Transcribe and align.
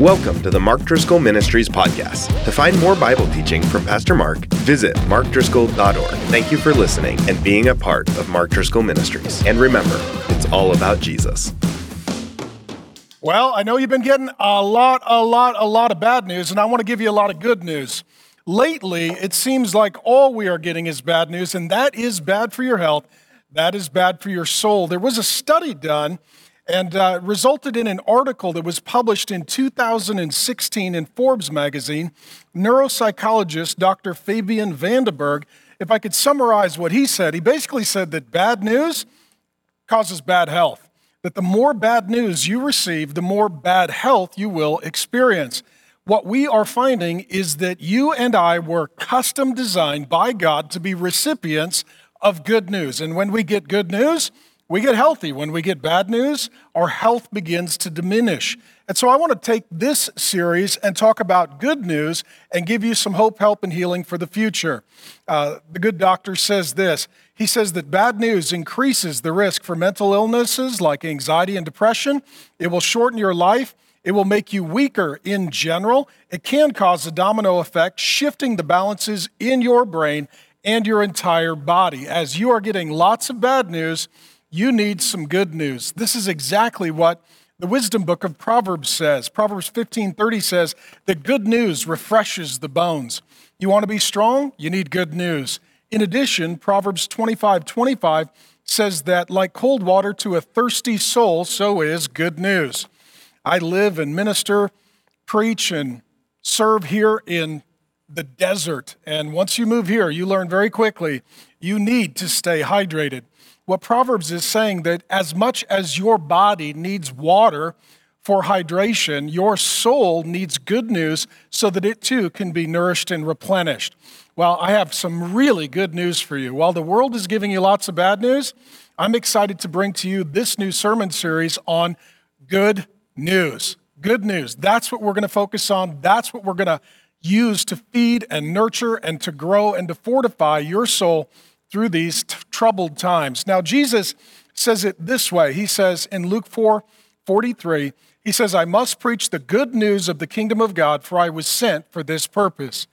Welcome 0.00 0.42
to 0.42 0.50
the 0.50 0.58
Mark 0.58 0.82
Driscoll 0.82 1.20
Ministries 1.20 1.68
podcast. 1.68 2.26
To 2.46 2.50
find 2.50 2.76
more 2.80 2.96
Bible 2.96 3.28
teaching 3.28 3.62
from 3.62 3.84
Pastor 3.84 4.16
Mark, 4.16 4.44
visit 4.54 4.96
markdriscoll.org. 5.06 6.18
Thank 6.30 6.50
you 6.50 6.58
for 6.58 6.74
listening 6.74 7.16
and 7.28 7.40
being 7.44 7.68
a 7.68 7.76
part 7.76 8.08
of 8.18 8.28
Mark 8.28 8.50
Driscoll 8.50 8.82
Ministries. 8.82 9.46
And 9.46 9.56
remember, 9.56 9.96
it's 10.30 10.50
all 10.50 10.74
about 10.74 10.98
Jesus. 10.98 11.54
Well, 13.20 13.52
I 13.54 13.62
know 13.62 13.76
you've 13.76 13.88
been 13.88 14.02
getting 14.02 14.30
a 14.40 14.60
lot, 14.64 15.00
a 15.06 15.24
lot, 15.24 15.54
a 15.56 15.64
lot 15.64 15.92
of 15.92 16.00
bad 16.00 16.26
news, 16.26 16.50
and 16.50 16.58
I 16.58 16.64
want 16.64 16.80
to 16.80 16.84
give 16.84 17.00
you 17.00 17.08
a 17.08 17.12
lot 17.12 17.30
of 17.30 17.38
good 17.38 17.62
news. 17.62 18.02
Lately, 18.46 19.10
it 19.10 19.32
seems 19.32 19.76
like 19.76 19.96
all 20.02 20.34
we 20.34 20.48
are 20.48 20.58
getting 20.58 20.88
is 20.88 21.02
bad 21.02 21.30
news, 21.30 21.54
and 21.54 21.70
that 21.70 21.94
is 21.94 22.18
bad 22.18 22.52
for 22.52 22.64
your 22.64 22.78
health. 22.78 23.06
That 23.52 23.76
is 23.76 23.88
bad 23.88 24.20
for 24.20 24.30
your 24.30 24.44
soul. 24.44 24.88
There 24.88 24.98
was 24.98 25.18
a 25.18 25.22
study 25.22 25.72
done 25.72 26.18
and 26.66 26.96
uh, 26.96 27.20
resulted 27.22 27.76
in 27.76 27.86
an 27.86 28.00
article 28.06 28.52
that 28.52 28.64
was 28.64 28.80
published 28.80 29.30
in 29.30 29.44
2016 29.44 30.94
in 30.94 31.06
Forbes 31.06 31.52
magazine. 31.52 32.10
Neuropsychologist 32.56 33.76
Dr. 33.76 34.14
Fabian 34.14 34.74
Vandenberg, 34.74 35.44
if 35.78 35.90
I 35.90 35.98
could 35.98 36.14
summarize 36.14 36.78
what 36.78 36.92
he 36.92 37.06
said, 37.06 37.34
he 37.34 37.40
basically 37.40 37.84
said 37.84 38.10
that 38.12 38.30
bad 38.30 38.62
news 38.62 39.04
causes 39.86 40.20
bad 40.20 40.48
health. 40.48 40.88
That 41.22 41.34
the 41.34 41.42
more 41.42 41.74
bad 41.74 42.10
news 42.10 42.46
you 42.46 42.62
receive, 42.62 43.14
the 43.14 43.22
more 43.22 43.48
bad 43.48 43.90
health 43.90 44.38
you 44.38 44.48
will 44.48 44.78
experience. 44.80 45.62
What 46.04 46.26
we 46.26 46.46
are 46.46 46.66
finding 46.66 47.20
is 47.20 47.58
that 47.58 47.80
you 47.80 48.12
and 48.12 48.34
I 48.34 48.58
were 48.58 48.88
custom 48.88 49.54
designed 49.54 50.10
by 50.10 50.32
God 50.34 50.70
to 50.72 50.80
be 50.80 50.92
recipients 50.94 51.84
of 52.20 52.44
good 52.44 52.68
news. 52.68 53.00
And 53.00 53.16
when 53.16 53.32
we 53.32 53.42
get 53.42 53.68
good 53.68 53.90
news, 53.90 54.30
we 54.68 54.80
get 54.80 54.94
healthy. 54.94 55.30
When 55.30 55.52
we 55.52 55.60
get 55.60 55.82
bad 55.82 56.08
news, 56.08 56.48
our 56.74 56.88
health 56.88 57.28
begins 57.30 57.76
to 57.78 57.90
diminish. 57.90 58.56
And 58.88 58.96
so 58.96 59.08
I 59.08 59.16
want 59.16 59.32
to 59.32 59.38
take 59.38 59.64
this 59.70 60.08
series 60.16 60.76
and 60.76 60.96
talk 60.96 61.20
about 61.20 61.60
good 61.60 61.84
news 61.84 62.24
and 62.50 62.66
give 62.66 62.82
you 62.82 62.94
some 62.94 63.14
hope, 63.14 63.38
help, 63.38 63.62
and 63.62 63.72
healing 63.72 64.04
for 64.04 64.16
the 64.16 64.26
future. 64.26 64.82
Uh, 65.28 65.58
the 65.70 65.78
good 65.78 65.98
doctor 65.98 66.34
says 66.34 66.74
this 66.74 67.08
He 67.34 67.46
says 67.46 67.74
that 67.74 67.90
bad 67.90 68.18
news 68.18 68.52
increases 68.52 69.20
the 69.20 69.32
risk 69.32 69.62
for 69.62 69.76
mental 69.76 70.14
illnesses 70.14 70.80
like 70.80 71.04
anxiety 71.04 71.56
and 71.56 71.64
depression, 71.64 72.22
it 72.58 72.68
will 72.68 72.80
shorten 72.80 73.18
your 73.18 73.34
life. 73.34 73.74
It 74.02 74.12
will 74.12 74.26
make 74.26 74.52
you 74.52 74.62
weaker 74.62 75.18
in 75.24 75.50
general. 75.50 76.10
It 76.30 76.42
can 76.42 76.72
cause 76.72 77.06
a 77.06 77.10
domino 77.10 77.58
effect, 77.58 77.98
shifting 77.98 78.56
the 78.56 78.62
balances 78.62 79.30
in 79.40 79.62
your 79.62 79.86
brain 79.86 80.28
and 80.62 80.86
your 80.86 81.02
entire 81.02 81.54
body. 81.54 82.06
As 82.06 82.38
you 82.38 82.50
are 82.50 82.60
getting 82.60 82.90
lots 82.90 83.30
of 83.30 83.40
bad 83.40 83.70
news, 83.70 84.08
you 84.54 84.70
need 84.70 85.02
some 85.02 85.26
good 85.26 85.52
news. 85.52 85.90
This 85.92 86.14
is 86.14 86.28
exactly 86.28 86.88
what 86.88 87.20
the 87.58 87.66
wisdom 87.66 88.04
book 88.04 88.22
of 88.22 88.38
Proverbs 88.38 88.88
says. 88.88 89.28
Proverbs 89.28 89.68
15:30 89.68 90.38
says 90.40 90.76
that 91.06 91.24
good 91.24 91.48
news 91.48 91.88
refreshes 91.88 92.60
the 92.60 92.68
bones. 92.68 93.20
You 93.58 93.68
want 93.68 93.82
to 93.82 93.88
be 93.88 93.98
strong? 93.98 94.52
You 94.56 94.70
need 94.70 94.92
good 94.92 95.12
news. 95.12 95.58
In 95.90 96.00
addition, 96.00 96.56
Proverbs 96.56 97.08
25:25 97.08 98.28
says 98.62 99.02
that 99.02 99.28
like 99.28 99.54
cold 99.54 99.82
water 99.82 100.12
to 100.14 100.36
a 100.36 100.40
thirsty 100.40 100.98
soul, 100.98 101.44
so 101.44 101.80
is 101.80 102.06
good 102.06 102.38
news. 102.38 102.86
I 103.44 103.58
live 103.58 103.98
and 103.98 104.14
minister, 104.14 104.70
preach 105.26 105.72
and 105.72 106.02
serve 106.42 106.84
here 106.84 107.20
in 107.26 107.64
the 108.08 108.22
desert. 108.22 108.94
And 109.04 109.32
once 109.32 109.58
you 109.58 109.66
move 109.66 109.88
here, 109.88 110.10
you 110.10 110.26
learn 110.26 110.48
very 110.48 110.70
quickly 110.70 111.22
you 111.58 111.78
need 111.78 112.14
to 112.14 112.28
stay 112.28 112.60
hydrated 112.60 113.22
what 113.66 113.80
Proverbs 113.80 114.30
is 114.30 114.44
saying 114.44 114.82
that 114.82 115.02
as 115.08 115.34
much 115.34 115.64
as 115.64 115.98
your 115.98 116.18
body 116.18 116.72
needs 116.72 117.12
water 117.12 117.74
for 118.20 118.42
hydration, 118.42 119.32
your 119.32 119.56
soul 119.56 120.22
needs 120.22 120.58
good 120.58 120.90
news 120.90 121.26
so 121.50 121.70
that 121.70 121.84
it 121.84 122.00
too 122.00 122.30
can 122.30 122.52
be 122.52 122.66
nourished 122.66 123.10
and 123.10 123.26
replenished. 123.26 123.96
Well, 124.36 124.58
I 124.60 124.72
have 124.72 124.92
some 124.94 125.34
really 125.34 125.68
good 125.68 125.94
news 125.94 126.20
for 126.20 126.36
you. 126.36 126.54
While 126.54 126.72
the 126.72 126.82
world 126.82 127.14
is 127.14 127.26
giving 127.26 127.50
you 127.50 127.60
lots 127.60 127.88
of 127.88 127.94
bad 127.94 128.20
news, 128.20 128.54
I'm 128.98 129.14
excited 129.14 129.58
to 129.60 129.68
bring 129.68 129.92
to 129.94 130.08
you 130.08 130.24
this 130.24 130.58
new 130.58 130.72
sermon 130.72 131.10
series 131.10 131.58
on 131.66 131.96
good 132.46 132.86
news. 133.16 133.76
Good 134.00 134.24
news. 134.24 134.54
That's 134.54 134.90
what 134.90 135.00
we're 135.02 135.12
going 135.12 135.22
to 135.22 135.28
focus 135.28 135.70
on. 135.70 136.00
That's 136.00 136.32
what 136.32 136.44
we're 136.44 136.54
going 136.54 136.66
to 136.66 136.80
use 137.20 137.64
to 137.66 137.76
feed 137.76 138.26
and 138.30 138.52
nurture 138.52 138.96
and 138.96 139.20
to 139.22 139.32
grow 139.32 139.74
and 139.74 139.88
to 139.88 139.94
fortify 139.94 140.58
your 140.58 140.86
soul 140.86 141.30
through 141.70 141.88
these 141.88 142.24
t- 142.24 142.36
troubled 142.50 142.96
times. 142.96 143.46
Now, 143.46 143.60
Jesus 143.62 144.14
says 144.54 144.84
it 144.84 144.96
this 144.98 145.32
way 145.32 145.52
He 145.52 145.66
says 145.66 146.06
in 146.06 146.28
Luke 146.28 146.46
4 146.46 146.84
43, 147.26 147.92
He 148.22 148.32
says, 148.32 148.54
I 148.54 148.64
must 148.64 149.00
preach 149.00 149.30
the 149.30 149.38
good 149.38 149.74
news 149.74 150.08
of 150.08 150.18
the 150.18 150.26
kingdom 150.26 150.60
of 150.60 150.74
God, 150.74 151.04
for 151.04 151.18
I 151.18 151.30
was 151.30 151.46
sent 151.46 151.90
for 151.90 152.02
this 152.02 152.26
purpose. 152.26 152.86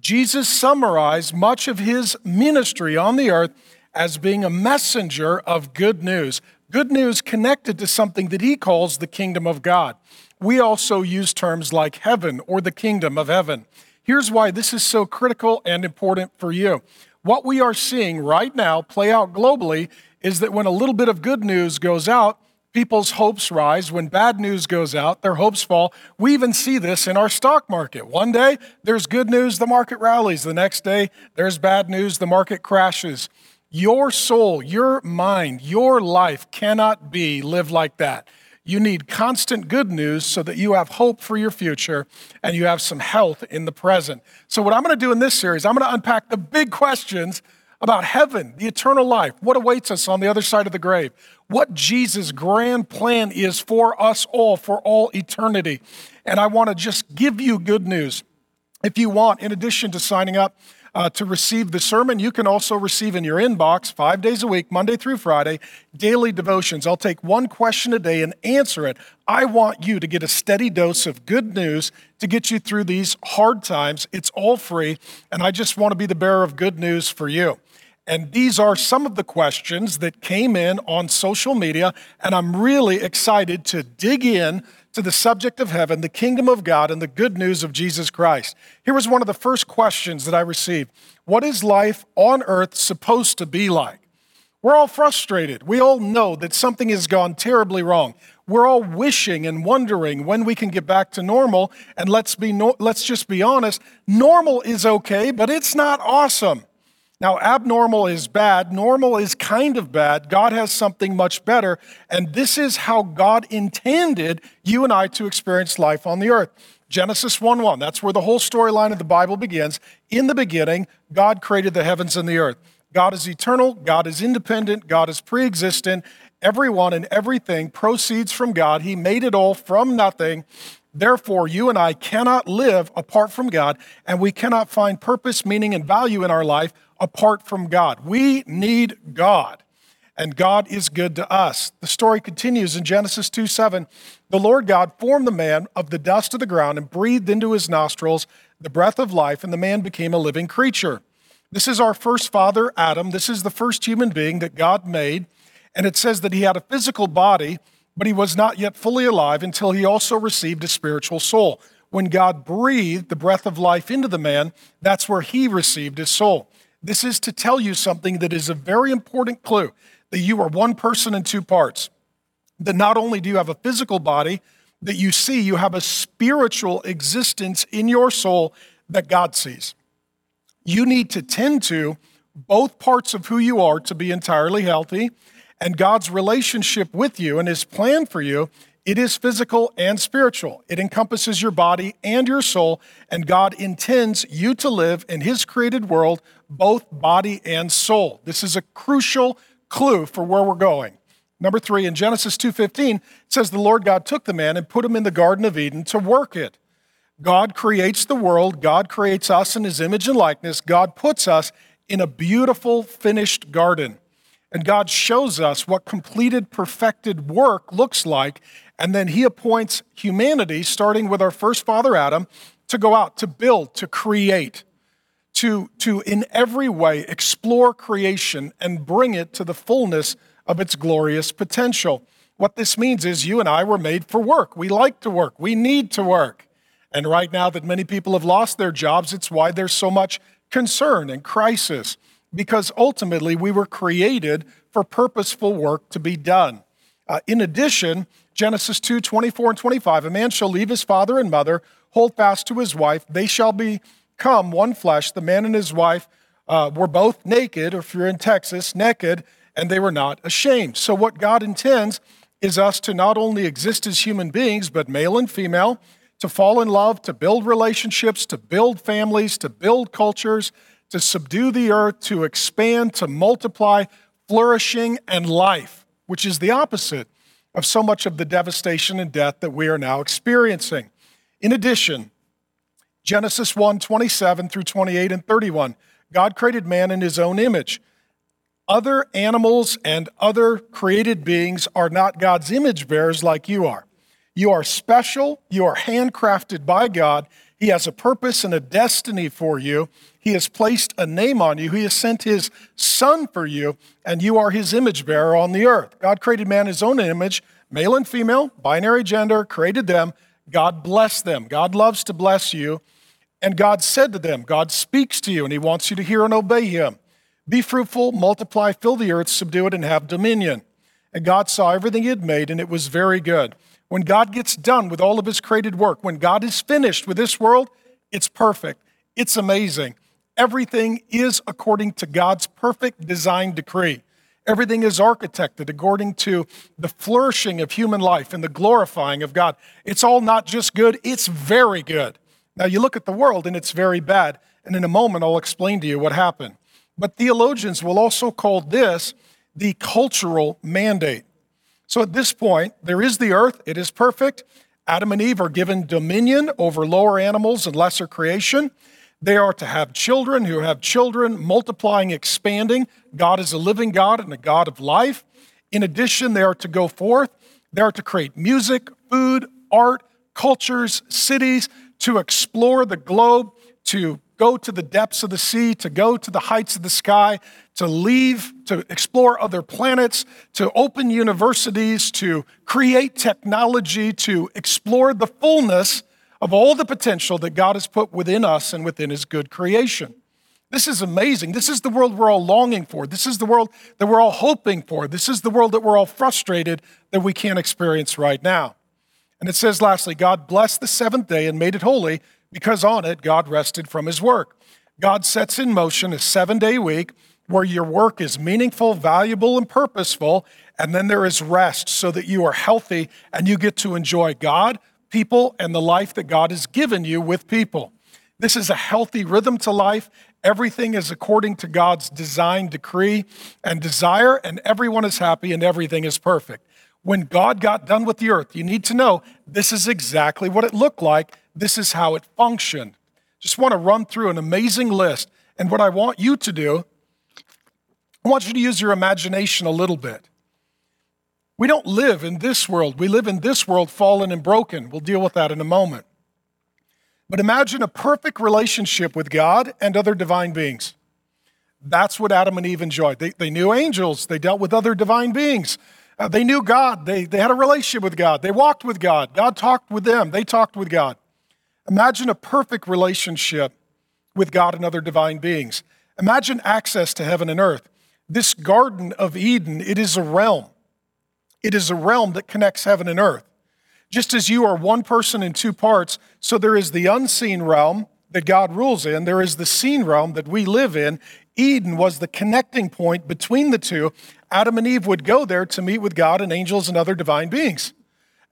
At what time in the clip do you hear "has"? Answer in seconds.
96.88-97.06, 110.52-110.70, 297.70-297.86, 300.34-300.48, 301.84-301.94, 387.76-387.86, 416.50-416.66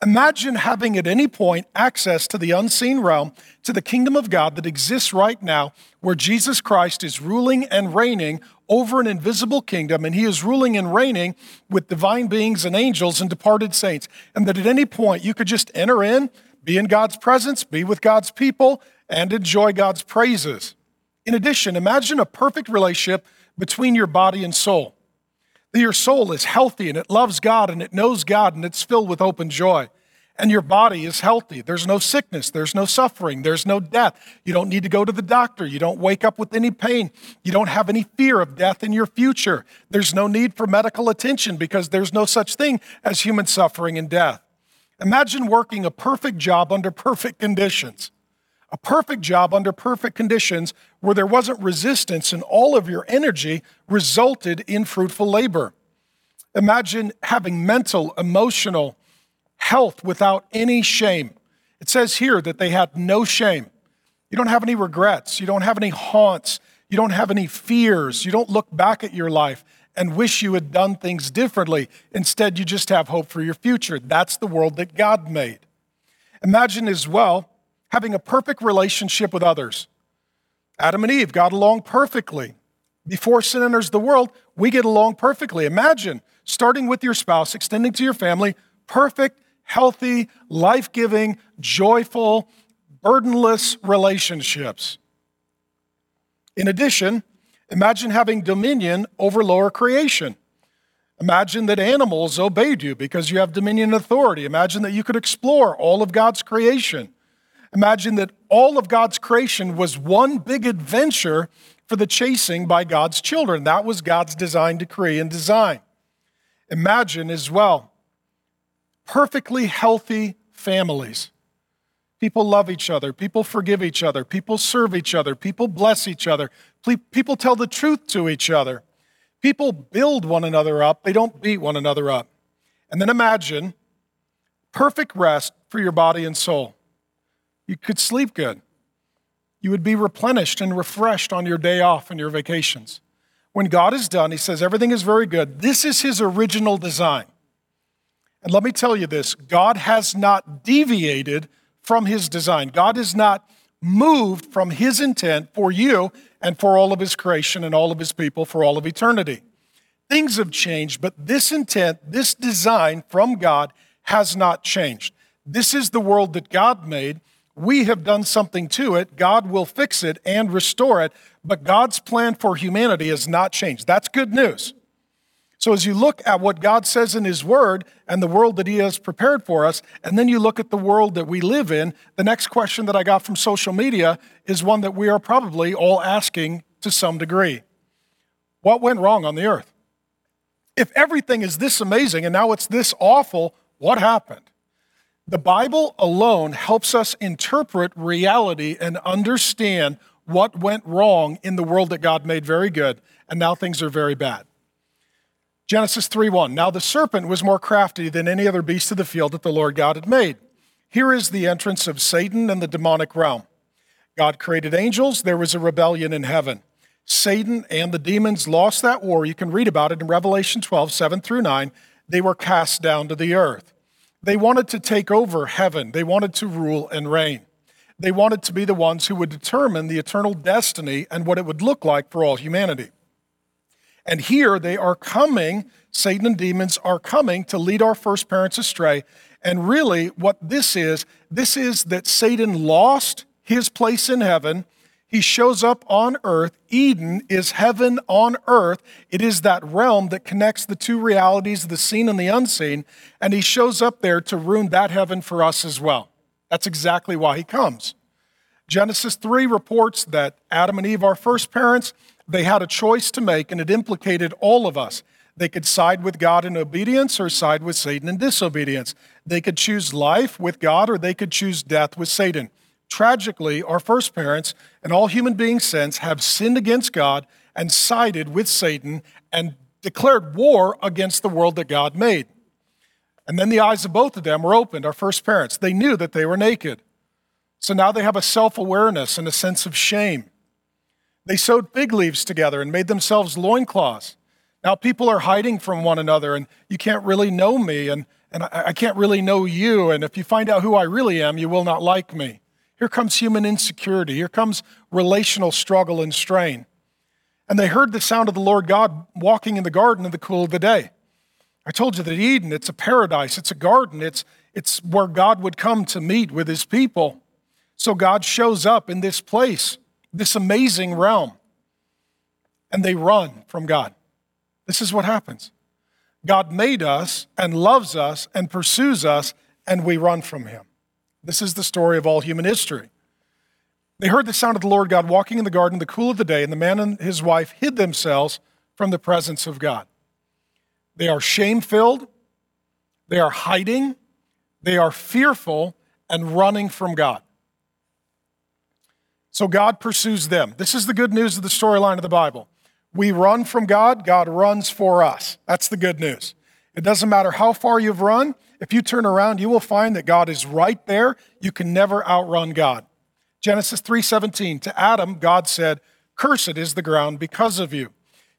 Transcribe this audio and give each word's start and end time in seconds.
Imagine 0.03 0.57
having 0.57 0.99
at 0.99 1.07
any 1.07 1.29
point 1.29 1.69
access 1.77 2.27
to 2.27 2.37
the 2.37 2.51
unseen 2.51 2.99
realm, 2.99 3.33
to 3.63 3.73
the 3.73 3.81
kingdom 3.81 4.17
of 4.17 4.31
God 4.31 4.57
that 4.57 4.67
exists 4.67 5.13
right 5.13 5.41
now, 5.41 5.73
where 6.01 6.17
Jesus 6.17 6.61
Christ 6.61 7.05
is 7.05 7.21
ruling 7.21 7.67
and 7.67 7.95
reigning 7.95 8.41
over 8.69 9.01
an 9.01 9.07
invisible 9.07 9.63
kingdom, 9.63 10.05
and 10.05 10.13
he 10.13 10.25
is 10.25 10.43
ruling 10.43 10.77
and 10.77 10.93
reigning 10.93 11.37
with 11.71 11.87
divine 11.87 12.27
beings 12.27 12.65
and 12.65 12.75
angels 12.75 13.21
and 13.21 13.31
departed 13.31 13.77
saints. 13.77 14.09
And 14.35 14.45
that 14.49 14.59
at 14.59 14.67
any 14.67 14.87
point 14.87 15.25
you 15.25 15.35
could 15.35 15.47
just 15.47 15.71
enter 15.73 16.03
in, 16.03 16.31
be 16.65 16.79
in 16.79 16.87
God's 16.87 17.17
presence, 17.17 17.63
be 17.63 17.85
with 17.85 18.01
God's 18.01 18.33
people, 18.33 18.83
and 19.09 19.33
enjoy 19.33 19.73
God's 19.73 20.03
praises. 20.03 20.75
In 21.25 21.35
addition, 21.35 21.77
imagine 21.77 22.19
a 22.19 22.27
perfect 22.27 22.69
relationship 22.69 23.25
between 23.57 23.95
your 23.95 24.09
body 24.09 24.43
and 24.43 24.53
soul 24.53 24.97
your 25.81 25.93
soul 25.93 26.33
is 26.33 26.45
healthy 26.45 26.89
and 26.89 26.99
it 26.99 27.11
loves 27.11 27.41
God 27.41 27.71
and 27.71 27.83
it 27.83 27.93
knows 27.93 28.25
God 28.25 28.55
and 28.55 28.65
it's 28.65 28.83
filled 28.83 29.09
with 29.09 29.23
open 29.23 29.51
joy. 29.51 29.89
And 30.37 30.51
your 30.51 30.63
body 30.63 31.05
is 31.05 31.21
healthy. 31.21 31.61
There's 31.61 31.87
no 31.87 31.99
sickness, 31.99 32.51
there's 32.51 32.75
no 32.75 32.85
suffering, 32.85 33.43
there's 33.43 33.67
no 33.67 33.81
death. 33.81 34.19
You 34.45 34.53
don't 34.53 34.69
need 34.69 34.83
to 34.83 34.89
go 34.89 35.05
to 35.05 35.13
the 35.13 35.23
doctor. 35.23 35.67
You 35.67 35.79
don't 35.79 35.99
wake 35.99 36.25
up 36.25 36.39
with 36.39 36.55
any 36.55 36.71
pain. 36.71 37.11
You 37.45 37.53
don't 37.53 37.69
have 37.69 37.89
any 37.89 38.05
fear 38.17 38.41
of 38.41 38.57
death 38.57 38.83
in 38.83 38.93
your 38.93 39.07
future. 39.07 39.65
There's 39.91 40.15
no 40.15 40.27
need 40.27 40.55
for 40.55 40.67
medical 40.67 41.09
attention 41.11 41.57
because 41.57 41.91
there's 41.91 42.13
no 42.13 42.25
such 42.25 42.57
thing 42.57 42.81
as 43.05 43.21
human 43.21 43.47
suffering 43.47 43.99
and 43.99 44.09
death. 44.09 44.41
Imagine 45.01 45.47
working 45.47 45.85
a 45.85 45.91
perfect 45.91 46.39
job 46.39 46.73
under 46.73 46.91
perfect 46.91 47.39
conditions 47.39 48.11
a 48.73 48.79
perfect 48.79 49.21
job 49.21 49.53
under 49.53 49.71
perfect 49.71 50.17
conditions 50.17 50.73
where 51.01 51.15
there 51.15 51.27
wasn't 51.27 51.61
resistance 51.61 52.33
and 52.33 52.43
all 52.45 52.75
of 52.75 52.89
your 52.89 53.05
energy 53.07 53.63
resulted 53.87 54.65
in 54.67 54.87
fruitful 54.87 55.31
labor. 55.31 55.75
Imagine 56.55 57.13
having 57.23 57.65
mental, 57.65 58.15
emotional 58.17 58.97
health 59.57 60.03
without 60.03 60.47
any 60.53 60.81
shame. 60.81 61.35
It 61.81 61.89
says 61.91 62.17
here 62.17 62.41
that 62.41 62.59
they 62.59 62.71
had 62.71 62.97
no 62.97 63.25
shame. 63.25 63.67
You 64.31 64.37
don't 64.37 64.49
have 64.49 64.63
any 64.63 64.75
regrets. 64.75 65.39
You 65.39 65.47
don't 65.47 65.63
have 65.63 65.77
any 65.77 65.91
haunts. 65.91 66.59
You 66.89 66.97
don't 66.97 67.11
have 67.11 67.31
any 67.31 67.47
fears. 67.47 68.25
You 68.25 68.33
don't 68.33 68.49
look 68.49 68.69
back 68.75 69.05
at 69.05 69.13
your 69.13 69.31
life 69.31 69.65
and 69.95 70.17
wish 70.17 70.41
you 70.41 70.55
had 70.55 70.73
done 70.73 70.97
things 70.97 71.31
differently. 71.31 71.91
Instead, 72.13 72.59
you 72.59 72.65
just 72.65 72.89
have 72.89 73.09
hope 73.09 73.29
for 73.29 73.43
your 73.43 73.55
future. 73.55 73.99
That's 73.99 74.39
the 74.39 74.47
world 74.47 74.77
that 74.77 74.95
God 74.95 75.31
made. 75.31 75.59
Imagine 76.43 76.89
as 76.89 77.07
well 77.07 77.51
having 77.93 78.15
a 78.15 78.19
perfect 78.19 78.63
relationship 78.63 79.35
with 79.35 79.43
others. 79.43 79.87
Adam 80.79 81.05
and 81.05 81.13
Eve 81.13 81.31
got 81.31 81.53
along 81.53 81.83
perfectly. 81.83 82.55
Before 83.07 83.43
sin 83.43 83.63
enters 83.63 83.91
the 83.91 84.01
world, 84.01 84.31
we 84.57 84.71
get 84.71 84.87
along 84.87 85.17
perfectly. 85.17 85.67
Imagine 85.67 86.23
starting 86.45 86.87
with 86.87 87.05
your 87.05 87.13
spouse, 87.13 87.55
extending 87.55 87.93
to 87.93 88.03
your 88.03 88.15
family, 88.15 88.57
perfect, 88.87 89.39
healthy, 89.65 90.31
life 90.49 90.91
giving, 90.91 91.37
joyful, 91.61 92.49
burdenless 93.03 93.77
relationships. 93.83 94.97
In 96.57 96.69
addition, 96.69 97.23
imagine 97.71 98.11
having 98.11 98.41
dominion 98.41 99.05
over 99.19 99.45
lower 99.45 99.71
creation. 99.71 100.37
Imagine 101.21 101.67
that 101.67 101.79
animals 101.79 102.39
obeyed 102.39 102.83
you 102.83 102.95
because 102.97 103.31
you 103.31 103.39
have 103.39 103.53
dominion 103.53 103.93
and 103.93 104.03
authority. 104.03 104.47
Imagine 104.47 104.81
that 104.83 104.93
you 104.93 105.05
could 105.05 105.17
explore 105.17 105.77
all 105.77 106.03
of 106.03 106.11
God's 106.11 106.43
creation. 106.43 107.13
Imagine 107.75 108.17
that 108.17 108.33
all 108.49 108.77
of 108.77 108.89
God's 108.89 109.19
creation 109.19 109.77
was 109.77 109.97
one 109.97 110.39
big 110.39 110.67
adventure 110.67 111.49
for 111.87 111.97
the 111.97 112.07
chasing 112.07 112.67
by 112.67 112.85
God's 112.85 113.21
children. 113.21 113.65
That 113.65 113.85
was 113.85 114.03
God's 114.03 114.35
design, 114.35 114.79
decree, 114.79 115.19
and 115.19 115.31
design. 115.31 115.81
Imagine 116.71 117.31
as 117.31 117.51
well 117.51 117.93
perfectly 119.05 119.67
healthy 119.67 120.37
families. 120.53 121.31
People 122.21 122.49
love 122.49 122.71
each 122.71 122.89
other. 122.89 123.13
People 123.13 123.43
forgive 123.43 123.83
each 123.83 124.03
other. 124.03 124.25
People 124.25 124.57
serve 124.57 124.95
each 124.95 125.15
other. 125.15 125.35
People 125.35 125.67
bless 125.67 126.07
each 126.07 126.29
other. 126.29 126.51
People 127.11 127.37
tell 127.37 127.57
the 127.57 127.67
truth 127.67 128.07
to 128.09 128.29
each 128.29 128.49
other. 128.49 128.85
People 129.43 129.73
build 129.73 130.25
one 130.25 130.45
another 130.45 130.83
up. 130.83 131.03
They 131.03 131.13
don't 131.13 131.41
beat 131.43 131.59
one 131.59 131.77
another 131.77 132.11
up. 132.11 132.29
And 132.91 133.01
then 133.01 133.09
imagine 133.09 133.75
perfect 134.71 135.17
rest 135.17 135.53
for 135.69 135.81
your 135.81 135.91
body 135.91 136.25
and 136.25 136.37
soul. 136.37 136.77
You 137.67 137.77
could 137.77 137.99
sleep 137.99 138.35
good. 138.35 138.61
You 139.61 139.71
would 139.71 139.85
be 139.85 139.95
replenished 139.95 140.61
and 140.61 140.77
refreshed 140.77 141.33
on 141.33 141.47
your 141.47 141.59
day 141.59 141.81
off 141.81 142.11
and 142.11 142.19
your 142.19 142.31
vacations. 142.31 143.01
When 143.53 143.67
God 143.67 143.95
is 143.95 144.09
done, 144.09 144.31
He 144.33 144.37
says 144.37 144.63
everything 144.63 144.91
is 144.91 145.03
very 145.03 145.27
good. 145.27 145.61
This 145.61 145.85
is 145.85 146.03
His 146.03 146.21
original 146.21 146.79
design. 146.79 147.27
And 148.43 148.53
let 148.53 148.65
me 148.65 148.73
tell 148.73 148.97
you 148.97 149.07
this 149.07 149.35
God 149.35 149.77
has 149.77 150.17
not 150.17 150.65
deviated 150.65 151.49
from 151.81 152.07
His 152.07 152.29
design. 152.29 152.69
God 152.69 152.97
has 152.97 153.15
not 153.15 153.49
moved 153.81 154.53
from 154.53 154.71
His 154.71 155.01
intent 155.01 155.55
for 155.55 155.71
you 155.71 156.11
and 156.41 156.59
for 156.59 156.77
all 156.77 156.93
of 156.93 157.01
His 157.01 157.15
creation 157.15 157.63
and 157.63 157.75
all 157.75 157.93
of 157.93 157.99
His 157.99 158.13
people 158.13 158.45
for 158.45 158.65
all 158.65 158.79
of 158.79 158.87
eternity. 158.87 159.43
Things 160.11 160.37
have 160.37 160.51
changed, 160.51 161.01
but 161.01 161.15
this 161.17 161.53
intent, 161.53 161.99
this 162.07 162.35
design 162.35 163.05
from 163.09 163.37
God 163.37 163.73
has 164.05 164.37
not 164.37 164.65
changed. 164.65 165.15
This 165.47 165.73
is 165.75 165.91
the 165.91 166.01
world 166.01 166.33
that 166.35 166.49
God 166.49 166.87
made. 166.87 167.21
We 167.55 167.85
have 167.85 168.03
done 168.03 168.25
something 168.25 168.69
to 168.69 168.95
it. 168.95 169.17
God 169.17 169.49
will 169.49 169.67
fix 169.67 170.03
it 170.03 170.19
and 170.25 170.53
restore 170.53 171.03
it, 171.03 171.13
but 171.45 171.65
God's 171.65 171.99
plan 172.01 172.35
for 172.35 172.57
humanity 172.57 173.09
has 173.09 173.29
not 173.29 173.53
changed. 173.53 173.87
That's 173.87 174.09
good 174.09 174.33
news. 174.33 174.75
So, 175.59 175.73
as 175.73 175.87
you 175.87 175.95
look 175.95 176.23
at 176.27 176.41
what 176.41 176.61
God 176.61 176.87
says 176.87 177.15
in 177.15 177.25
His 177.25 177.45
Word 177.45 177.85
and 178.09 178.21
the 178.21 178.27
world 178.27 178.57
that 178.57 178.67
He 178.67 178.79
has 178.79 178.99
prepared 178.99 179.45
for 179.45 179.65
us, 179.65 179.81
and 180.03 180.19
then 180.19 180.27
you 180.27 180.41
look 180.41 180.59
at 180.59 180.71
the 180.71 180.77
world 180.77 181.15
that 181.15 181.29
we 181.29 181.41
live 181.41 181.71
in, 181.71 181.95
the 182.17 182.25
next 182.25 182.49
question 182.49 182.87
that 182.87 182.97
I 182.97 183.05
got 183.05 183.23
from 183.23 183.37
social 183.37 183.73
media 183.73 184.19
is 184.45 184.65
one 184.65 184.81
that 184.81 184.97
we 184.97 185.09
are 185.09 185.21
probably 185.21 185.73
all 185.73 186.03
asking 186.03 186.65
to 186.81 186.91
some 186.91 187.17
degree 187.17 187.63
What 188.63 188.81
went 188.81 188.99
wrong 188.99 189.25
on 189.25 189.37
the 189.37 189.47
earth? 189.47 189.73
If 190.77 190.91
everything 190.97 191.43
is 191.43 191.59
this 191.59 191.81
amazing 191.81 192.25
and 192.25 192.33
now 192.33 192.51
it's 192.51 192.67
this 192.67 192.93
awful, 192.99 193.55
what 193.79 193.99
happened? 193.99 194.51
The 195.27 195.39
Bible 195.39 195.95
alone 195.99 196.53
helps 196.53 196.95
us 196.95 197.15
interpret 197.21 197.93
reality 197.95 198.77
and 198.81 198.97
understand 198.99 199.99
what 200.25 200.59
went 200.59 200.85
wrong 200.85 201.39
in 201.43 201.57
the 201.57 201.65
world 201.65 201.91
that 201.91 201.99
God 201.99 202.27
made 202.27 202.45
very 202.45 202.71
good, 202.71 203.01
and 203.29 203.39
now 203.39 203.55
things 203.55 203.83
are 203.83 203.89
very 203.89 204.15
bad. 204.15 204.45
Genesis 205.69 206.09
3:1. 206.09 206.55
Now 206.55 206.71
the 206.71 206.81
serpent 206.81 207.29
was 207.29 207.43
more 207.43 207.59
crafty 207.59 208.09
than 208.09 208.29
any 208.29 208.47
other 208.47 208.63
beast 208.63 208.91
of 208.91 208.97
the 208.97 209.05
field 209.05 209.33
that 209.33 209.43
the 209.43 209.53
Lord 209.53 209.75
God 209.75 209.97
had 209.97 210.09
made. 210.09 210.37
Here 210.89 211.13
is 211.13 211.31
the 211.31 211.47
entrance 211.47 211.87
of 211.87 212.03
Satan 212.03 212.51
and 212.51 212.61
the 212.61 212.67
demonic 212.67 213.17
realm. 213.17 213.45
God 214.19 214.39
created 214.39 214.75
angels, 214.75 215.23
there 215.23 215.39
was 215.39 215.55
a 215.55 215.59
rebellion 215.59 216.13
in 216.13 216.25
heaven. 216.25 216.63
Satan 217.05 217.65
and 217.71 217.93
the 217.93 217.99
demons 217.99 218.47
lost 218.47 218.83
that 218.83 219.03
war. 219.03 219.25
You 219.25 219.35
can 219.35 219.51
read 219.51 219.67
about 219.67 219.93
it 219.93 220.01
in 220.01 220.07
Revelation 220.07 220.61
12, 220.61 220.93
7 220.93 221.21
through 221.21 221.43
9. 221.43 221.73
They 222.09 222.21
were 222.21 222.35
cast 222.35 222.83
down 222.83 223.09
to 223.09 223.17
the 223.17 223.35
earth. 223.35 223.72
They 224.23 224.37
wanted 224.37 224.69
to 224.69 224.81
take 224.81 225.11
over 225.11 225.47
heaven, 225.47 225.93
they 225.93 226.05
wanted 226.05 226.35
to 226.35 226.47
rule 226.47 226.89
and 226.91 227.11
reign. 227.11 227.43
They 227.99 228.13
wanted 228.13 228.43
to 228.45 228.53
be 228.53 228.65
the 228.65 228.75
ones 228.75 229.07
who 229.07 229.15
would 229.15 229.31
determine 229.31 229.87
the 229.87 229.99
eternal 229.99 230.35
destiny 230.35 231.07
and 231.11 231.25
what 231.25 231.39
it 231.39 231.45
would 231.45 231.63
look 231.63 231.85
like 231.85 232.11
for 232.11 232.25
all 232.25 232.37
humanity. 232.37 232.91
And 234.05 234.21
here 234.21 234.59
they 234.59 234.77
are 234.77 234.97
coming, 234.97 235.71
Satan 235.93 236.27
and 236.27 236.37
demons 236.37 236.79
are 236.79 236.99
coming 236.99 237.45
to 237.45 237.59
lead 237.59 237.81
our 237.81 237.95
first 237.95 238.29
parents 238.29 238.59
astray. 238.59 239.05
And 239.43 239.69
really, 239.69 240.09
what 240.09 240.37
this 240.41 240.75
is, 240.75 241.07
this 241.31 241.57
is 241.57 241.85
that 241.85 242.07
Satan 242.07 242.65
lost 242.65 243.25
his 243.43 243.69
place 243.69 244.09
in 244.09 244.21
heaven. 244.21 244.65
He 245.13 245.21
shows 245.21 245.63
up 245.63 245.85
on 245.89 246.17
earth. 246.25 246.57
Eden 246.71 247.21
is 247.29 247.53
heaven 247.53 248.01
on 248.09 248.39
earth. 248.47 248.83
It 249.11 249.21
is 249.21 249.43
that 249.43 249.63
realm 249.63 250.09
that 250.09 250.25
connects 250.25 250.65
the 250.65 250.75
two 250.75 250.99
realities, 250.99 251.67
the 251.67 251.77
seen 251.77 252.09
and 252.09 252.19
the 252.19 252.29
unseen. 252.29 252.87
And 253.21 253.35
he 253.35 253.43
shows 253.43 253.83
up 253.83 254.01
there 254.01 254.23
to 254.23 254.39
ruin 254.39 254.71
that 254.71 254.91
heaven 254.91 255.21
for 255.21 255.43
us 255.43 255.67
as 255.67 255.79
well. 255.79 256.09
That's 256.49 256.67
exactly 256.67 257.15
why 257.15 257.37
he 257.37 257.45
comes. 257.45 257.95
Genesis 258.69 259.17
3 259.17 259.45
reports 259.45 260.07
that 260.07 260.39
Adam 260.51 260.79
and 260.79 260.87
Eve, 260.87 261.05
our 261.05 261.15
first 261.15 261.51
parents, 261.51 261.93
they 262.27 262.45
had 262.45 262.63
a 262.63 262.67
choice 262.67 263.11
to 263.11 263.21
make, 263.21 263.53
and 263.53 263.61
it 263.61 263.69
implicated 263.69 264.33
all 264.41 264.67
of 264.67 264.79
us. 264.79 265.03
They 265.37 265.51
could 265.51 265.67
side 265.67 266.03
with 266.03 266.19
God 266.19 266.47
in 266.47 266.57
obedience 266.57 267.21
or 267.21 267.29
side 267.29 267.63
with 267.63 267.77
Satan 267.77 268.09
in 268.09 268.17
disobedience. 268.17 268.95
They 269.27 269.43
could 269.43 269.59
choose 269.59 269.93
life 269.93 270.41
with 270.41 270.59
God 270.59 270.89
or 270.89 270.97
they 270.97 271.13
could 271.13 271.33
choose 271.33 271.63
death 271.63 271.99
with 271.99 272.09
Satan. 272.09 272.49
Tragically, 272.93 273.63
our 273.63 273.81
first 273.81 274.15
parents 274.15 274.55
and 274.83 274.93
all 274.93 275.07
human 275.07 275.33
beings 275.33 275.65
since 275.65 275.99
have 275.99 276.23
sinned 276.23 276.59
against 276.59 276.93
God 276.93 277.27
and 277.57 277.73
sided 277.73 278.29
with 278.29 278.47
Satan 278.47 279.03
and 279.33 279.55
declared 279.81 280.35
war 280.35 280.77
against 280.83 281.23
the 281.23 281.31
world 281.31 281.57
that 281.57 281.69
God 281.69 281.97
made. 281.97 282.27
And 283.27 283.39
then 283.39 283.49
the 283.49 283.61
eyes 283.61 283.87
of 283.87 283.95
both 283.95 284.19
of 284.19 284.25
them 284.25 284.43
were 284.43 284.55
opened, 284.55 284.85
our 284.85 284.93
first 284.93 285.25
parents. 285.25 285.57
They 285.57 285.73
knew 285.73 285.97
that 285.97 286.13
they 286.13 286.27
were 286.27 286.37
naked. 286.37 286.83
So 287.61 287.73
now 287.73 287.93
they 287.93 288.03
have 288.03 288.15
a 288.15 288.21
self 288.21 288.59
awareness 288.59 289.17
and 289.17 289.27
a 289.27 289.33
sense 289.33 289.65
of 289.65 289.75
shame. 289.75 290.29
They 291.25 291.39
sewed 291.39 291.71
fig 291.73 291.95
leaves 291.95 292.27
together 292.27 292.61
and 292.61 292.71
made 292.71 292.89
themselves 292.89 293.39
loincloths. 293.39 294.19
Now 294.63 294.75
people 294.75 295.09
are 295.09 295.21
hiding 295.21 295.61
from 295.61 295.83
one 295.83 295.99
another, 295.99 296.37
and 296.37 296.47
you 296.69 296.77
can't 296.77 297.07
really 297.07 297.31
know 297.31 297.57
me, 297.57 297.89
and, 297.89 298.05
and 298.31 298.43
I, 298.43 298.65
I 298.67 298.73
can't 298.75 298.99
really 298.99 299.23
know 299.23 299.47
you. 299.47 299.91
And 299.91 300.05
if 300.05 300.19
you 300.19 300.25
find 300.25 300.51
out 300.51 300.61
who 300.61 300.75
I 300.75 300.83
really 300.83 301.23
am, 301.23 301.39
you 301.39 301.49
will 301.49 301.65
not 301.65 301.81
like 301.81 302.15
me. 302.15 302.42
Here 302.83 302.89
comes 302.89 303.19
human 303.19 303.45
insecurity. 303.45 304.15
Here 304.15 304.29
comes 304.29 304.65
relational 304.91 305.53
struggle 305.53 306.03
and 306.03 306.13
strain. 306.13 306.67
And 307.49 307.57
they 307.57 307.69
heard 307.69 307.93
the 307.93 308.01
sound 308.01 308.29
of 308.29 308.35
the 308.35 308.41
Lord 308.41 308.67
God 308.67 309.07
walking 309.15 309.57
in 309.57 309.63
the 309.63 309.71
garden 309.71 310.05
in 310.05 310.11
the 310.11 310.19
cool 310.19 310.43
of 310.43 310.51
the 310.51 310.59
day. 310.59 310.91
I 311.65 311.71
told 311.71 311.97
you 311.97 312.03
that 312.03 312.13
Eden, 312.13 312.53
it's 312.53 312.69
a 312.69 312.73
paradise, 312.73 313.39
it's 313.39 313.53
a 313.53 313.55
garden, 313.55 314.03
it's, 314.03 314.25
it's 314.53 314.83
where 314.83 315.07
God 315.07 315.41
would 315.45 315.57
come 315.57 315.85
to 315.85 316.01
meet 316.01 316.33
with 316.33 316.49
his 316.49 316.65
people. 316.65 317.23
So 317.77 317.95
God 317.95 318.25
shows 318.25 318.67
up 318.67 318.91
in 318.91 319.01
this 319.01 319.21
place, 319.21 319.79
this 320.13 320.35
amazing 320.35 320.95
realm, 320.95 321.35
and 322.73 322.85
they 322.85 322.97
run 322.97 323.45
from 323.47 323.65
God. 323.65 323.95
This 324.67 324.83
is 324.83 324.93
what 324.93 325.05
happens 325.05 325.53
God 326.27 326.51
made 326.51 326.83
us 326.83 327.29
and 327.39 327.55
loves 327.55 327.95
us 327.95 328.27
and 328.35 328.51
pursues 328.51 329.05
us, 329.05 329.35
and 329.69 329.85
we 329.85 329.97
run 329.97 330.21
from 330.21 330.47
him. 330.47 330.65
This 331.25 331.43
is 331.43 331.55
the 331.55 331.65
story 331.65 331.97
of 331.99 332.07
all 332.07 332.21
human 332.21 332.45
history. 332.45 332.91
They 333.99 334.09
heard 334.09 334.27
the 334.27 334.33
sound 334.33 334.57
of 334.57 334.63
the 334.63 334.69
Lord 334.69 334.89
God 334.89 335.09
walking 335.09 335.39
in 335.39 335.45
the 335.45 335.51
garden 335.51 335.77
in 335.77 335.79
the 335.79 335.87
cool 335.87 336.11
of 336.11 336.17
the 336.17 336.25
day, 336.25 336.43
and 336.43 336.53
the 336.53 336.57
man 336.57 336.81
and 336.81 337.01
his 337.01 337.23
wife 337.23 337.55
hid 337.61 337.77
themselves 337.77 338.41
from 338.75 338.91
the 338.91 338.99
presence 338.99 339.47
of 339.47 339.59
God. 339.59 339.87
They 340.97 341.09
are 341.09 341.21
shame 341.21 341.61
filled, 341.61 342.09
they 343.09 343.21
are 343.21 343.31
hiding, 343.31 343.95
they 344.63 344.77
are 344.77 344.91
fearful, 344.91 345.77
and 346.11 346.37
running 346.37 346.69
from 346.69 346.95
God. 346.95 347.23
So 349.31 349.49
God 349.49 349.81
pursues 349.81 350.29
them. 350.29 350.55
This 350.59 350.75
is 350.75 350.87
the 350.87 350.95
good 350.95 351.13
news 351.13 351.37
of 351.37 351.43
the 351.43 351.49
storyline 351.49 351.97
of 351.97 352.03
the 352.03 352.09
Bible. 352.09 352.49
We 352.93 353.13
run 353.13 353.45
from 353.45 353.65
God, 353.65 354.05
God 354.05 354.29
runs 354.29 354.69
for 354.69 355.03
us. 355.03 355.39
That's 355.47 355.69
the 355.69 355.79
good 355.79 355.99
news. 355.99 356.35
It 356.75 356.83
doesn't 356.83 357.09
matter 357.09 357.33
how 357.33 357.53
far 357.53 357.79
you've 357.79 358.01
run, 358.01 358.35
if 358.63 358.73
you 358.73 358.81
turn 358.81 359.05
around, 359.05 359.41
you 359.41 359.49
will 359.49 359.59
find 359.59 359.97
that 359.97 360.07
God 360.07 360.29
is 360.29 360.47
right 360.47 360.87
there. 360.87 361.17
You 361.41 361.51
can 361.51 361.73
never 361.73 362.07
outrun 362.07 362.51
God. 362.51 362.87
Genesis 363.41 363.81
3:17 363.81 364.61
to 364.61 364.81
Adam 364.81 365.19
God 365.19 365.49
said, 365.49 365.81
"Cursed 366.15 366.57
is 366.57 366.75
the 366.75 366.81
ground 366.81 367.19
because 367.19 367.59
of 367.59 367.75
you." 367.75 367.91